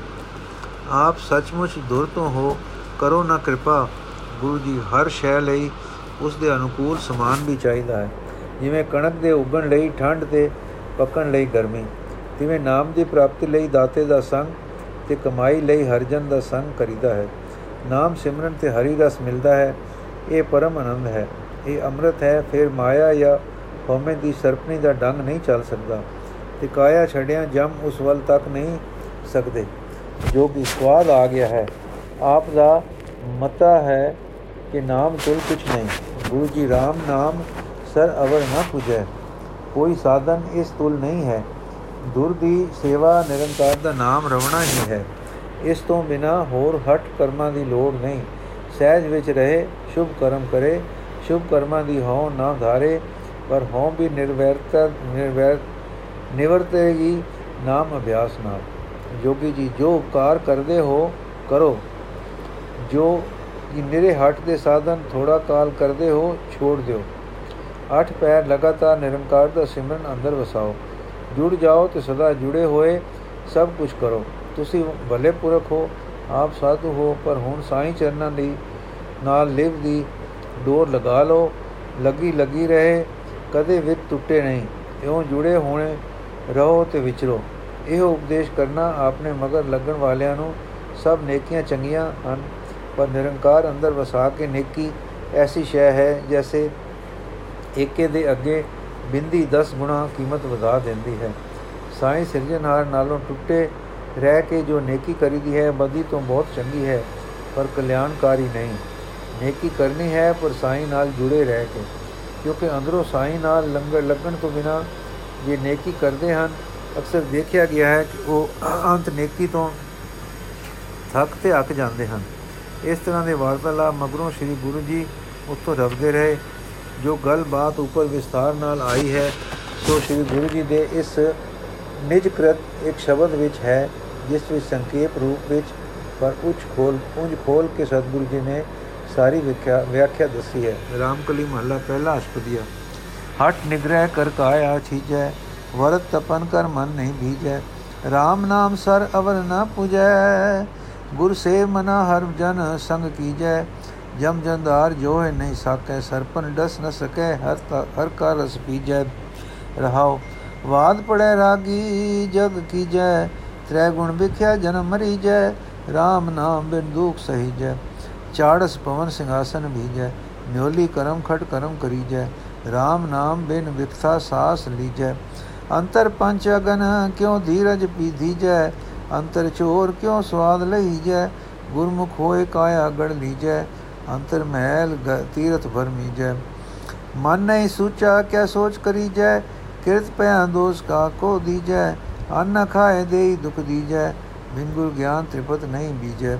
[0.90, 2.56] ਆਪ ਸੱਚਮੁੱਚ ਦੁਰ ਤੋਂ ਹੋ,
[2.98, 3.88] ਕਰੋ ਨਾ ਕਿਰਪਾ,
[4.40, 5.70] ਗੁਰੂ ਜੀ ਹਰ ਸ਼ੈ ਲਈ
[6.22, 8.08] ਉਸ ਦੇ ਅਨੁਕੂਲ ਸਮਾਨ ਵੀ ਚਾਹੀਦਾ ਹੈ।
[8.62, 10.50] ਜਿਵੇਂ ਕਣਕ ਦੇ ਉਗਣ ਲਈ, ਠੰਡ ਤੇ
[10.98, 11.84] ਪੱਕਣ ਲਈ ਗਰਮੀ।
[12.38, 14.46] ਤਿਵੇਂ ਨਾਮ ਦੀ ਪ੍ਰਾਪਤੀ ਲਈ ਦਾਤੇ ਦਾ ਸੰਗ
[15.08, 17.26] ਤੇ ਕਮਾਈ ਲਈ ਹਰਜਨ ਦਾ ਸੰਗ ਕਰੀਦਾ ਹੈ।
[17.90, 19.74] ਨਾਮ ਸਿਮਰਨ ਤੇ ਹਰੀ ਰਸ ਮਿਲਦਾ ਹੈ।
[20.30, 21.26] ਇਹ ਪਰਮ ਆਨੰਦ ਹੈ।
[21.66, 23.38] ਇਹ ਅੰਮ੍ਰਿਤ ਹੈ। ਫਿਰ ਮਾਇਆ ਜਾਂ
[23.90, 26.02] ਹਉਮੈ ਦੀ ਸਰਪਣੀ ਦਾ ਡੰਗ ਨਹੀਂ ਚੱਲ ਸਕਦਾ
[26.60, 28.78] ਤੇ ਕਾਇਆ ਛੜਿਆ ਜਮ ਉਸ ਵੱਲ ਤੱਕ ਨਹੀਂ
[29.32, 29.64] ਸਕਦੇ।
[30.32, 31.68] ਜੋ ਕਿ ਸਵਾਦ ਆ ਗਿਆ ਹੈ।
[32.22, 32.82] ਆਪ ਦਾ
[33.26, 34.16] ਮਤਾ ਹੈ
[34.74, 35.86] ਕਿ ਨਾਮ ਤੁਲ ਕੁਛ ਨਹੀਂ।
[36.30, 37.32] ਗੁਰੂ ਜੀ RAM ਨਾਮ
[37.94, 39.04] ਸਰ ਅਵਰ ਨਾ ਪੁਜੈ।
[39.74, 41.42] ਕੋਈ ਸਾਧਨ ਇਸ ਤੁਲ ਨਹੀਂ ਹੈ।
[42.14, 45.04] ਦੁਰ ਦੀ ਸੇਵਾ ਨਿਰੰਕਾਰ ਦਾ ਨਾਮ ਰਵਣਾ ਹੀ ਹੈ।
[45.62, 48.20] ਇਸ ਤੋਂ ਬਿਨਾ ਹੋਰ ਹਟ ਕਰਮਾਂ ਦੀ ਲੋੜ ਨਹੀਂ।
[48.78, 50.80] ਸਹਿਜ ਵਿੱਚ ਰਹੇ, ਸ਼ੁਭ ਕਰਮ ਕਰੇ।
[51.26, 53.00] ਸ਼ੁਭ ਕਰਮਾਂ ਦੀ ਹਉ ਨਾ ਧਾਰੇ,
[53.50, 55.58] ਪਰ ਹਉ ਵੀ ਨਿਰਵੈਰਤਾ ਨਿਰਵੈਰ
[56.34, 57.22] ਨਿਵਰਤੇਗੀ
[57.64, 58.60] ਨਾਮ ਅਭਿਆਸ ਨਾਲ।
[59.24, 61.12] ਜੋਗੀ ਜੀ, ਜੋ ਉਪਕਾਰ ਕਰਦੇ ਹੋ,
[61.50, 61.78] ਕਰੋ।
[62.92, 63.22] ਜੋ
[63.74, 67.02] ਕਿ ਨਿਰੇ ਹਟ ਦੇ ਸਾਧਨ ਥੋੜਾ ਕਾਲ ਕਰਦੇ ਹੋ, ਛੋੜ ਦਿਓ।
[68.00, 70.74] ਅੱਠ ਪੈਰ ਲਗਾਤਾਰ ਨਿਰੰਕਾਰ ਦਾ ਸਿਮਰਨ ਅੰਦਰ ਵਸਾਓ।
[71.36, 73.00] ਜੁੜ ਜਾਓ ਤੇ ਸਦਾ ਜੁੜੇ ਹੋਏ,
[73.54, 74.24] ਸਭ ਕੁਝ ਕਰੋ।
[74.56, 75.90] ਤੁਸੀਂ ਭਲੇ ਪੁਰਖ ਹੋ,
[76.30, 78.56] ਆਪ ਸਾਧੂ ਹੋ, ਪਰ ਹੁਣ ਸਾਈਂ ਚਰਨਾਂ ਦੀ
[79.24, 80.04] ਨਾਲ ਲਿਵ ਦੀ
[80.66, 81.52] ਡੋਰ ਲਗਾ ਲਓ।
[82.02, 83.04] ਲੱਗੀ ਲੱਗੀ ਰਹੇ,
[83.52, 84.62] ਕਦੇ ਵੀ ਟੁੱਟੇ ਨਹੀਂ।
[85.04, 85.96] ਇਉਂ ਜੁੜੇ ਹੋਣੇ,
[86.54, 87.40] ਰਹੋ ਤੇ ਵਿਚਰੋ।
[87.88, 90.54] ਇਹ ਉਪਦੇਸ਼ ਕਰਨਾ ਆਪਣੇ ਮਗਰ ਲੱਗਣ ਵਾਲਿਆਂ ਨੂੰ
[90.96, 92.42] ਸਭ ਨੇਕੀਆਂ ਚੰਗੀਆਂ ਹਨ।
[92.96, 94.90] ਪਰ ਨਿਰੰਕਾਰ ਅੰਦਰ ਵਸਾ ਕੇ ਨੇਕੀ
[95.34, 96.68] ਐਸੀ ਸ਼ੈ ਹੈ ਜੈਸੇ
[97.78, 98.62] ਏਕੇ ਦੇ ਅੱਗੇ
[99.12, 101.30] ਬਿੰਦੀ 10 ਗੁਣਾ ਕੀਮਤ ਵਧਾ ਦਿੰਦੀ ਹੈ।
[102.00, 103.68] ਸਾਈਂ ਸਿਰਜਣਹਾਰ ਨਾਲੋਂ ਟੁੱਟੇ
[104.18, 107.02] ਰਹਿ ਕੇ ਜੋ ਨੇਕੀ ਕਰੀਦੀ ਹੈ, ਬਦੀ ਤੋਂ ਬਹੁਤ ਚੰਗੀ ਹੈ,
[107.56, 108.74] ਪਰ ਕਲਿਆਣਕਾਰੀ ਨਹੀਂ।
[109.42, 111.80] ਨੇਕੀ ਕਰਨੀ ਹੈ ਪਰ ਸਾਈਂ ਨਾਲ ਜੁੜੇ ਰਹਿ ਕੇ,
[112.42, 114.82] ਕਿਉਂਕਿ ਅੰਦਰੋਂ ਸਾਈਂ ਨਾਲ ਲੰਗਰ ਲੱਗਣ ਤੋਂ ਬਿਨਾ
[115.46, 116.52] ਜੇ ਨੇਕੀ ਕਰਦੇ ਹਨ,
[116.98, 118.48] ਅਕਸਰ ਦੇਖਿਆ ਗਿਆ ਹੈ ਕਿ ਉਹ
[118.86, 119.68] ਅੰਤ ਨੇਕੀ ਤੋਂ
[121.12, 122.22] ਥੱਕ ਤੇ ਅੱਕ ਜਾਂਦੇ ਹਨ।
[122.84, 125.06] ਇਸ ਤਰ੍ਹਾਂ ਦੇ ਵਾਰਤਾਲਾਪ ਮਗਰੋਂ ਸ੍ਰੀ ਗੁਰੂ ਜੀ
[125.48, 126.36] ਉੱਥੋਂ ਰਵਦੇ ਰਹੇ।
[127.02, 129.30] ਜੋ ਗੱਲ-ਬਾਤ ਉੱਪਰ ਵਿਸਥਾਰ ਨਾਲ ਆਈ ਹੈ,
[129.86, 131.18] ਸੋ ਸ੍ਰੀ ਗੁਰੂ ਜੀ ਦੇ ਇਸ
[132.04, 133.88] ਨਿਜਕ੍ਰਿਤ ਇੱਕ ਸ਼ਬਦ ਵਿੱਚ ਹੈ,
[134.28, 135.66] ਜਿਸ ਵਿੱਚ ਸੰਖੇਪ ਰੂਪ ਵਿੱਚ
[136.20, 138.62] ਪਰ ਉੱਚ ਖੋਲ ਪੁੰਜ ਖੋਲ ਕੇ ਸਤਿਗੁਰੂ ਜੀ ਨੇ
[139.16, 142.62] ਸਾਰੀ ਵਿਆਖਿਆ ਵਿਆਖਿਆ ਦੱਸੀ ਹੈ। ਰਾਮਕਲੀ ਮਹੱਲਾ ਪਹਿਲਾ ਅਸ਼ਪਦੀਆ।
[143.40, 145.30] ਹਟ ਨਿਗ੍ਰਹਿ ਕਰ ਕਾਇਆ ਛੀਜੈ,
[145.76, 147.58] ਵਰਤ ਤਪਨ ਕਰ ਮਨ ਨਹੀਂ ਭੀਜੈ
[148.06, 150.64] RAM ਨਾਮ ਸਰ ਅਵਰ ਨਾ ਪੁਜੈ
[151.16, 153.64] ਗੁਰ ਸੇ ਮਨਾ ਹਰ ਜਨ ਸੰਗ ਕੀਜੈ,
[154.20, 157.58] ਜਮ ਜੰਦਾਰ ਜੋ ਹੈ ਨਹੀਂ ਸਾਕੈ, ਸਰਪਨ ਡਸ ਨ ਸਕੈ, ਹਰ
[157.98, 159.04] ਹਰ ਕਾ ਰਸ ਪੀਜੈ।
[159.78, 160.18] ਰਹਾਉ
[160.66, 163.26] ਵਾਦ ਪੜੈ ਰਾਗੀ, ਜਗ ਕੀਜੈ
[163.68, 165.48] ਤ੍ਰੈ ਗੁਣ ਵਿਖਿਆ ਜਨਮ ਮਰੀਜੈ
[165.90, 167.74] RAM ਨਾਮ ਬਿਨ ਦੁਖ ਸਹੀਜੈ।
[168.34, 170.10] ਚਾੜਸ ਪਵਨ ਸਿੰਘਾਸਨ ਭੀਜੈ
[170.48, 172.24] ਨਿਉਲੀ ਕਰਮ ਖਟ ਕਰਮ ਕਰੀਜੈ
[172.66, 175.14] RAM ਨਾਮ ਬਿਨ ਵਿਖਤਾ ਸਾਸ ਲੀਜੈ।
[175.72, 176.82] ਅੰਤਰ ਪੰਚ ਅਗਨ
[177.16, 177.84] ਕਿਉ ਧੀਰਜ
[179.04, 181.28] ਪੀਧੀਜੈ ਅੰਤਰ ਚੋਰ ਕਿਉ ਸਵਾਦ ਲਈਜੈ
[181.72, 183.64] ਗੁਰਮੁਖ ਹੋਏ ਕਾਇਆ ਗੜ ਲੀਜੈ
[184.10, 184.96] ਅੰਤਰ ਮਹਿਲ
[185.34, 186.34] ਤੀਰਥ ਭਰਮੀਜੈ
[187.16, 189.38] ਮਨ ਨਹੀਂ ਸੂਚਾ ਕਿਆ ਸੋਚ ਕਰੀਜੈ
[189.84, 191.94] ਕਿਰਤ ਪਿਆ ਦੋਸ ਕਾ ਕੋ ਦੀਜੈ
[192.32, 194.12] ਅੰਨ ਖਾਏ ਦੇਈ ਦੁਖ ਦੀਜੈ
[194.56, 196.38] ਬਿਨ ਗੁਰ ਗਿਆਨ ਤ੍ਰਿਪਤ ਨਹੀਂ ਬੀਜੈ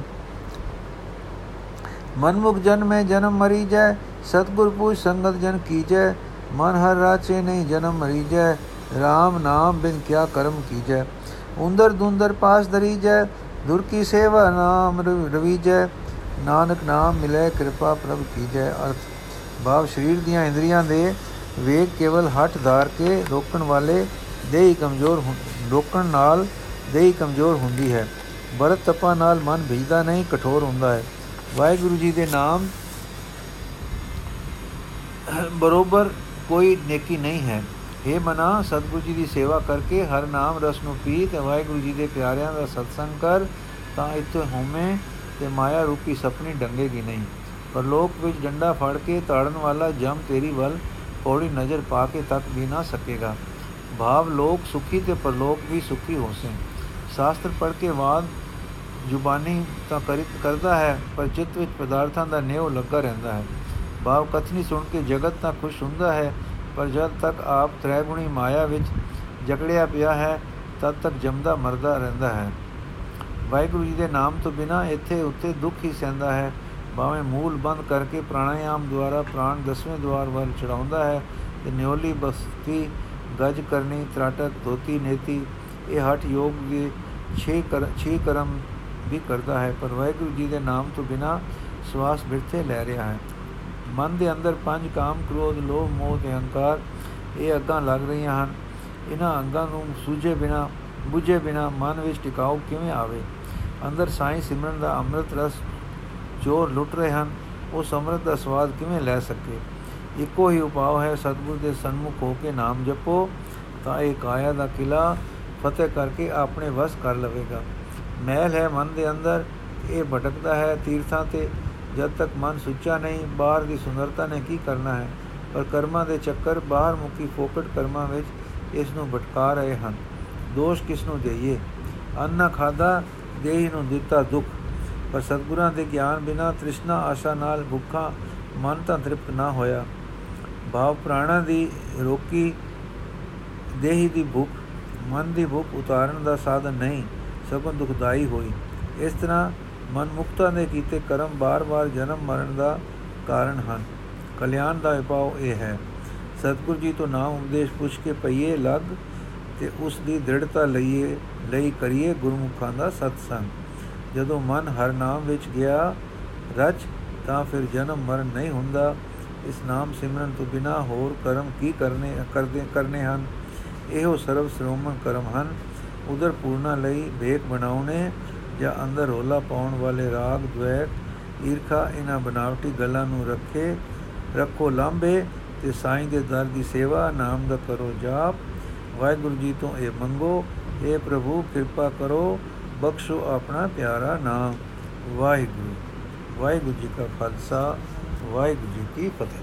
[2.18, 6.14] ਮਨਮੁਖ ਜਨ ਮੈਂ ਜਨਮ ਮਰੀ ਜੈ ਸਤਗੁਰ ਪੂਜ ਸੰਗਤ ਜਨ ਕੀਜੈ
[6.54, 8.56] ਮਨ ਹਰ ਰਾਚੇ ਨਹੀਂ ਜਨਮ ਮਰੀ ਜੈ
[8.94, 11.04] RAM ਨਾਮ ਬਿਨ ਕਿਆ ਕਰਮ ਕੀਜੈ
[11.58, 13.22] ਉੰਦਰ ਦੁੰਦਰ ਪਾਸ ਧਰੀ ਜੈ
[13.66, 15.00] ਦੁਰ ਕੀ ਸੇਵਾ ਨਾਮ
[15.34, 15.86] ਰਵੀਜੈ,
[16.40, 18.96] ਨਾਨਕ ਨਾਮ ਮਿਲੇ ਕਿਰਪਾ ਪ੍ਰਭ ਕੀਜੈ, ਅਰਥ।
[19.64, 21.14] ਭਾਵ ਸਰੀਰ ਦੀਆਂ ਇੰਦਰੀਆਂ ਦੇ
[21.58, 24.06] ਵੇਗ ਕੇਵਲ ਹੱਠ ਧਾਰ ਕੇ ਰੋਕਣ ਵਾਲੇ
[24.52, 25.22] ਦੇਹੀ ਕਮਜ਼ੋਰ
[25.70, 26.46] ਰੋਕਣ ਨਾਲ
[26.92, 28.06] ਦੇਹੀ ਕਮਜ਼ੋਰ ਹੁੰਦੀ ਹੈ।
[28.58, 31.02] ਬਰਤ ਤਪਾ ਨਾਲ ਮਨ ਭਿਜਦਾ ਨਹੀਂ, ਕਠੋਰ ਹੁੰਦਾ ਹੈ।
[31.56, 32.66] ਵਾਹਿਗੁਰੂ ਜੀ ਦੇ ਨਾਮ
[35.52, 36.10] ਬਰੋਬਰ
[36.48, 37.62] ਕੋਈ ਨੇਕੀ ਨਹੀਂ ਹੈ।
[38.06, 41.92] ਇਹ ਮਨਾ, ਸਤਿਗੁਰੂ ਜੀ ਦੀ ਸੇਵਾ ਕਰਕੇ ਹਰ ਨਾਮ ਰਸ ਨੂੰ ਪੀ ਤੇ ਵਾਹਿਗੁਰੂ ਜੀ
[41.92, 43.46] ਦੇ ਪਿਆਰਿਆਂ ਦਾ ਸਤਸੰਗ ਕਰ,
[43.96, 44.96] ਤਾਂ ਇੱਥੇ ਹਉਮੈ
[45.38, 47.22] ਤੇ ਮਾਇਆ ਰੂਪੀ ਸੁਪਨੀ ਡੰਗੇਗੀ ਨਹੀਂ।
[47.74, 50.78] ਪਰ ਲੋਕ ਵਿੱਚ ਡੰਡਾ ਫੜ ਕੇ ਤਾੜਨ ਵਾਲਾ ਜਮ ਤੇਰੀ ਵੱਲ
[51.24, 53.34] ਪੌੜੀ ਨਜ਼ਰ ਪਾ ਕੇ ਤੱਕ ਵੀ ਨਾ ਸਕੇਗਾ।
[53.98, 56.48] ਭਾਵ ਲੋਕ ਸੁਖੀ ਤੇ ਪਰਲੋਕ ਵੀ ਸੁਖੀ ਹੋਸੇ
[57.16, 58.24] ਸ਼ਾਸਤਰ ਪੜ ਕੇ ਬਾਅਦ
[59.08, 63.42] ਜ਼ੁਬਾਨੀ ਤਾਂ ਕਰਿਤ ਕਰਦਾ ਹੈ, ਪਰ ਚਿੱਤ ਵਿੱਚ ਪਦਾਰਥਾਂ ਦਾ ਨਿਉ ਲੱਗਾ ਰਹਿੰਦਾ ਹੈ।
[64.04, 66.32] ਭਾਵ ਕਥਨੀ ਸੁਣ ਕੇ ਜਗਤ ਤਾਂ ਖੁਸ਼ ਹੁੰਦਾ ਹੈ
[66.76, 68.84] ਪਰ ਜਦ ਤੱਕ ਆਪ ਤ੍ਰੈਗੁਣੀ ਮਾਇਆ ਵਿੱਚ
[69.46, 70.40] ਜਕੜਿਆ ਪਿਆ ਹੈ,
[70.80, 72.50] ਤਦ ਤੱਕ ਜਮਦਾ ਮਰਦਾ ਰਹਿੰਦਾ ਹੈ।
[73.50, 76.52] ਵਾਹਿਗੁਰੂ ਜੀ ਦੇ ਨਾਮ ਤੋਂ ਬਿਨਾ ਇੱਥੇ ਉੱਤੇ ਦੁੱਖ ਹੀ ਸਹਿੰਦਾ ਹੈ।
[76.96, 81.22] ਭਾਵੇਂ ਮੂਲ ਬੰਦ ਕਰਕੇ ਪ੍ਰਾਣਾਯਾਮ ਦੁਆਰਾ ਪ੍ਰਾਣ ਦਸਵੇਂ ਦਵਾਰ ਵੱਲ ਚੜਾਉਂਦਾ ਹੈ,
[81.64, 82.88] ਤੇ ਨਿਉਲੀ ਬਸਤੀ,
[83.40, 85.46] ਗਜ ਕਰਨੀ ਤਰਾਟਕ ਧੋਤੀ, ਨੇਤੀ,
[85.88, 86.90] ਇਹ ਹਟ ਯੋਗ ਦੇ
[87.36, 88.58] 6 ਕਰ 6 ਕਰਮ
[89.08, 91.40] ਵੀ ਕਰਦਾ ਹੈ। ਪਰ ਵਾਹਿਗੁਰੂ ਜੀ ਦੇ ਨਾਮ ਤੋਂ ਬਿਨਾ
[91.92, 93.18] ਸਵਾਸ ਬਿਰਥੇ ਲੈ ਰਿਹਾ ਹੈ।
[93.88, 96.78] ਮਨ ਦੇ ਅੰਦਰ ਪੰਜ ਕਾਮ ਕ੍ਰੋਧ, ਲੋਭ, ਮੋਹ ਤੇ ਅਹੰਕਾਰ
[97.38, 98.54] ਇਹ ਅੱਗਾਂ ਲੱਗ ਰਹੀਆਂ ਹਨ।
[99.12, 100.68] ਇਹਨਾਂ ਅੰਗਾਂ ਨੂੰ ਸੂਝੇ ਬਿਨਾ,
[101.06, 103.20] ਬੁਝੇ ਬਿਨਾ ਮਨ ਵਿੱਚ ਟਿਕਾਉ ਕਿਵੇਂ ਆਵੇ?
[103.88, 105.52] ਅੰਦਰ ਸਾਈਂ ਸਿਮਰਨ ਦਾ ਅੰਮ੍ਰਿਤ ਰਸ
[106.44, 107.30] ਚੋਰ ਲੁੱਟ ਰਹੇ ਹਨ।
[107.72, 109.58] ਉਸ ਅੰਮ੍ਰਿਤ ਦਾ ਸਵਾਦ ਕਿਵੇਂ ਲੈ ਸਕੇ?
[110.18, 113.28] ਇੱਕੋ ਹੀ ਉਪਾਅ ਹੈ, ਸਤਿਗੁਰ ਦੇ ਸਨਮੁਖ ਹੋ ਕੇ ਨਾਮ ਜਪੋ,
[113.84, 115.16] ਤਾਂ ਇਹ ਕਾਇਆ ਦਾ ਕਿਲਾ
[115.64, 117.62] ਫਤਿਹ ਕਰਕੇ ਆਪਣੇ ਵਸ ਕਰ ਲਵੇਗਾ।
[118.22, 119.44] ਮਹਿਲ ਹੈ ਮਨ ਦੇ ਅੰਦਰ,
[119.90, 121.48] ਇਹ ਭਟਕਦਾ ਹੈ ਤੀਰਥਾਂ ਤੇ
[121.96, 125.08] ਜਦ ਤੱਕ ਮਨ ਸੁੱਚਾ ਨਹੀਂ, ਬਾਹਰ ਦੀ ਸੁੰਦਰਤਾ ਨੇ ਕੀ ਕਰਨਾ ਹੈ?
[125.54, 128.26] ਪਰ ਕਰਮਾਂ ਦੇ ਚੱਕਰ ਬਾਹਰ ਮੁਕੀ ਫੋਕਟ ਕਰਮਾਂ ਵਿੱਚ
[128.74, 129.94] ਇਸ ਨੂੰ ਭਟਕਾ ਰਹੇ ਹਨ।
[130.56, 131.58] ਦੋਸ਼ ਕਿਸ ਨੂੰ ਦੇਈਏ?
[132.18, 133.02] ਅੰਨ ਨਾ ਖਾਦਾ
[133.42, 134.46] ਦੇਹੀ ਨੂੰ ਦਿੱਤਾ ਦੁੱਖ।
[135.12, 138.12] ਪਰ ਸਤਿਗੁਰਾਂ ਦੇ ਗਿਆਨ ਬਿਨਾ ਤ੍ਰਿਸ਼ਨਾ ਆਸ਼ਾ ਨਾਲ ਭੁੱਖਾ
[138.56, 139.84] ਮਨ ਤਾਂ ਤ੍ਰਿਪਤ ਨਾ ਹੋਇਆ।
[140.72, 141.70] ਭਾਵ ਪ੍ਰਾਣਾ ਦੀ
[142.00, 142.52] ਰੋਕੀ,
[143.76, 144.50] ਦੇਹੀ ਦੀ ਭੁੱਖ,
[145.08, 147.02] ਮਨ ਦੀ ਭੁੱਖ ਉਤਾਰਨ ਦਾ ਸਾਧਨ ਨਹੀਂ,
[147.50, 148.50] ਸਗੋਂ ਦੁਖਦਾਈ ਹੋਈ।
[148.98, 149.50] ਇਸ ਤਰ੍ਹਾਂ
[149.92, 152.78] ਮਨ ਮੁਕਤਾਂ ਦੇ ਕੀਤੇ ਕਰਮ ਬਾਰ-ਬਾਰ ਜਨਮ ਮਰਨ ਦਾ
[153.26, 153.82] ਕਾਰਨ ਹਨ।
[154.40, 155.78] ਕਲਿਆਣ ਦਾ ਉਪਾਅ ਇਹ ਹੈ,
[156.38, 158.94] ਸਤਿਗੁਰੂ ਜੀ ਤੋਂ ਨਾਮ ਉਪਦੇਸ਼ ਪੁੱਛ ਕੇ ਪਈਏ ਲੱਗ
[159.60, 161.16] ਤੇ ਉਸ ਦੀ ਦ੍ਰਿੜਤਾ ਲਈਏ,
[161.50, 165.94] ਲਈ ਕਰੀਏ ਗੁਰਮੁਖਾਂ ਦਾ ਸਤਸੰਗ। ਜਦੋਂ ਮਨ ਹਰ ਨਾਮ ਵਿੱਚ ਗਿਆ
[166.58, 166.86] ਰਚ,
[167.26, 168.94] ਤਾਂ ਫਿਰ ਜਨਮ ਮਰਨ ਨਹੀਂ ਹੁੰਦਾ।
[169.46, 173.24] ਇਸ ਨਾਮ ਸਿਮਰਨ ਤੋਂ ਬਿਨਾ ਹੋਰ ਕਰਮ ਕੀ ਕਰਨੇ, ਕਰਦੇ, ਕਰਨੇ ਹਨ?
[173.90, 175.48] ਇਹੋ ਸਰਵ ਸ਼੍ਰੋਮਣ ਕਰਮ ਹਨ।
[176.08, 178.10] ਉਧਰ ਪੂਰਨਾ ਲਈ ਭੇਖ ਬਣਾਉਣੇ
[178.60, 180.88] ਜਾਂ ਅੰਦਰ ਹੋਲਾ ਪਾਉਣ ਵਾਲੇ ਰਾਗ ਦੁਇਤ
[181.44, 183.76] ਈਰਖਾ, ਇਹਨਾਂ ਬਨਾਵਟੀ ਗੱਲਾਂ ਨੂੰ ਰੱਖੇ,
[184.36, 185.24] ਰੱਖੋ ਲਾਂਬੇ
[185.62, 188.34] ਤੇ ਸਾਈਂ ਦੇ ਦਰ ਦੀ ਸੇਵਾ, ਨਾਮ ਦਾ ਕਰੋ ਜਾਪ।
[188.96, 190.44] ਵਾਹਿਗੁਰੂ ਜੀ ਤੋਂ ਇਹ ਮੰਗੋ
[190.82, 192.38] हे ਪ੍ਰਭੂ, ਕਿਰਪਾ ਕਰੋ,
[192.82, 194.54] ਬਖਸ਼ੋ ਆਪਣਾ ਪਿਆਰਾ ਨਾਮ।
[195.16, 195.74] ਵਾਹਿਗੁਰੂ
[196.38, 197.76] ਵਾਹਿਗੁਰੂ ਜੀ ਕਾ ਖਾਲਸਾ,
[198.24, 199.42] ਵਾਹਿਗੁਰੂ ਜੀ ਕੀ ਫਤਿਹ।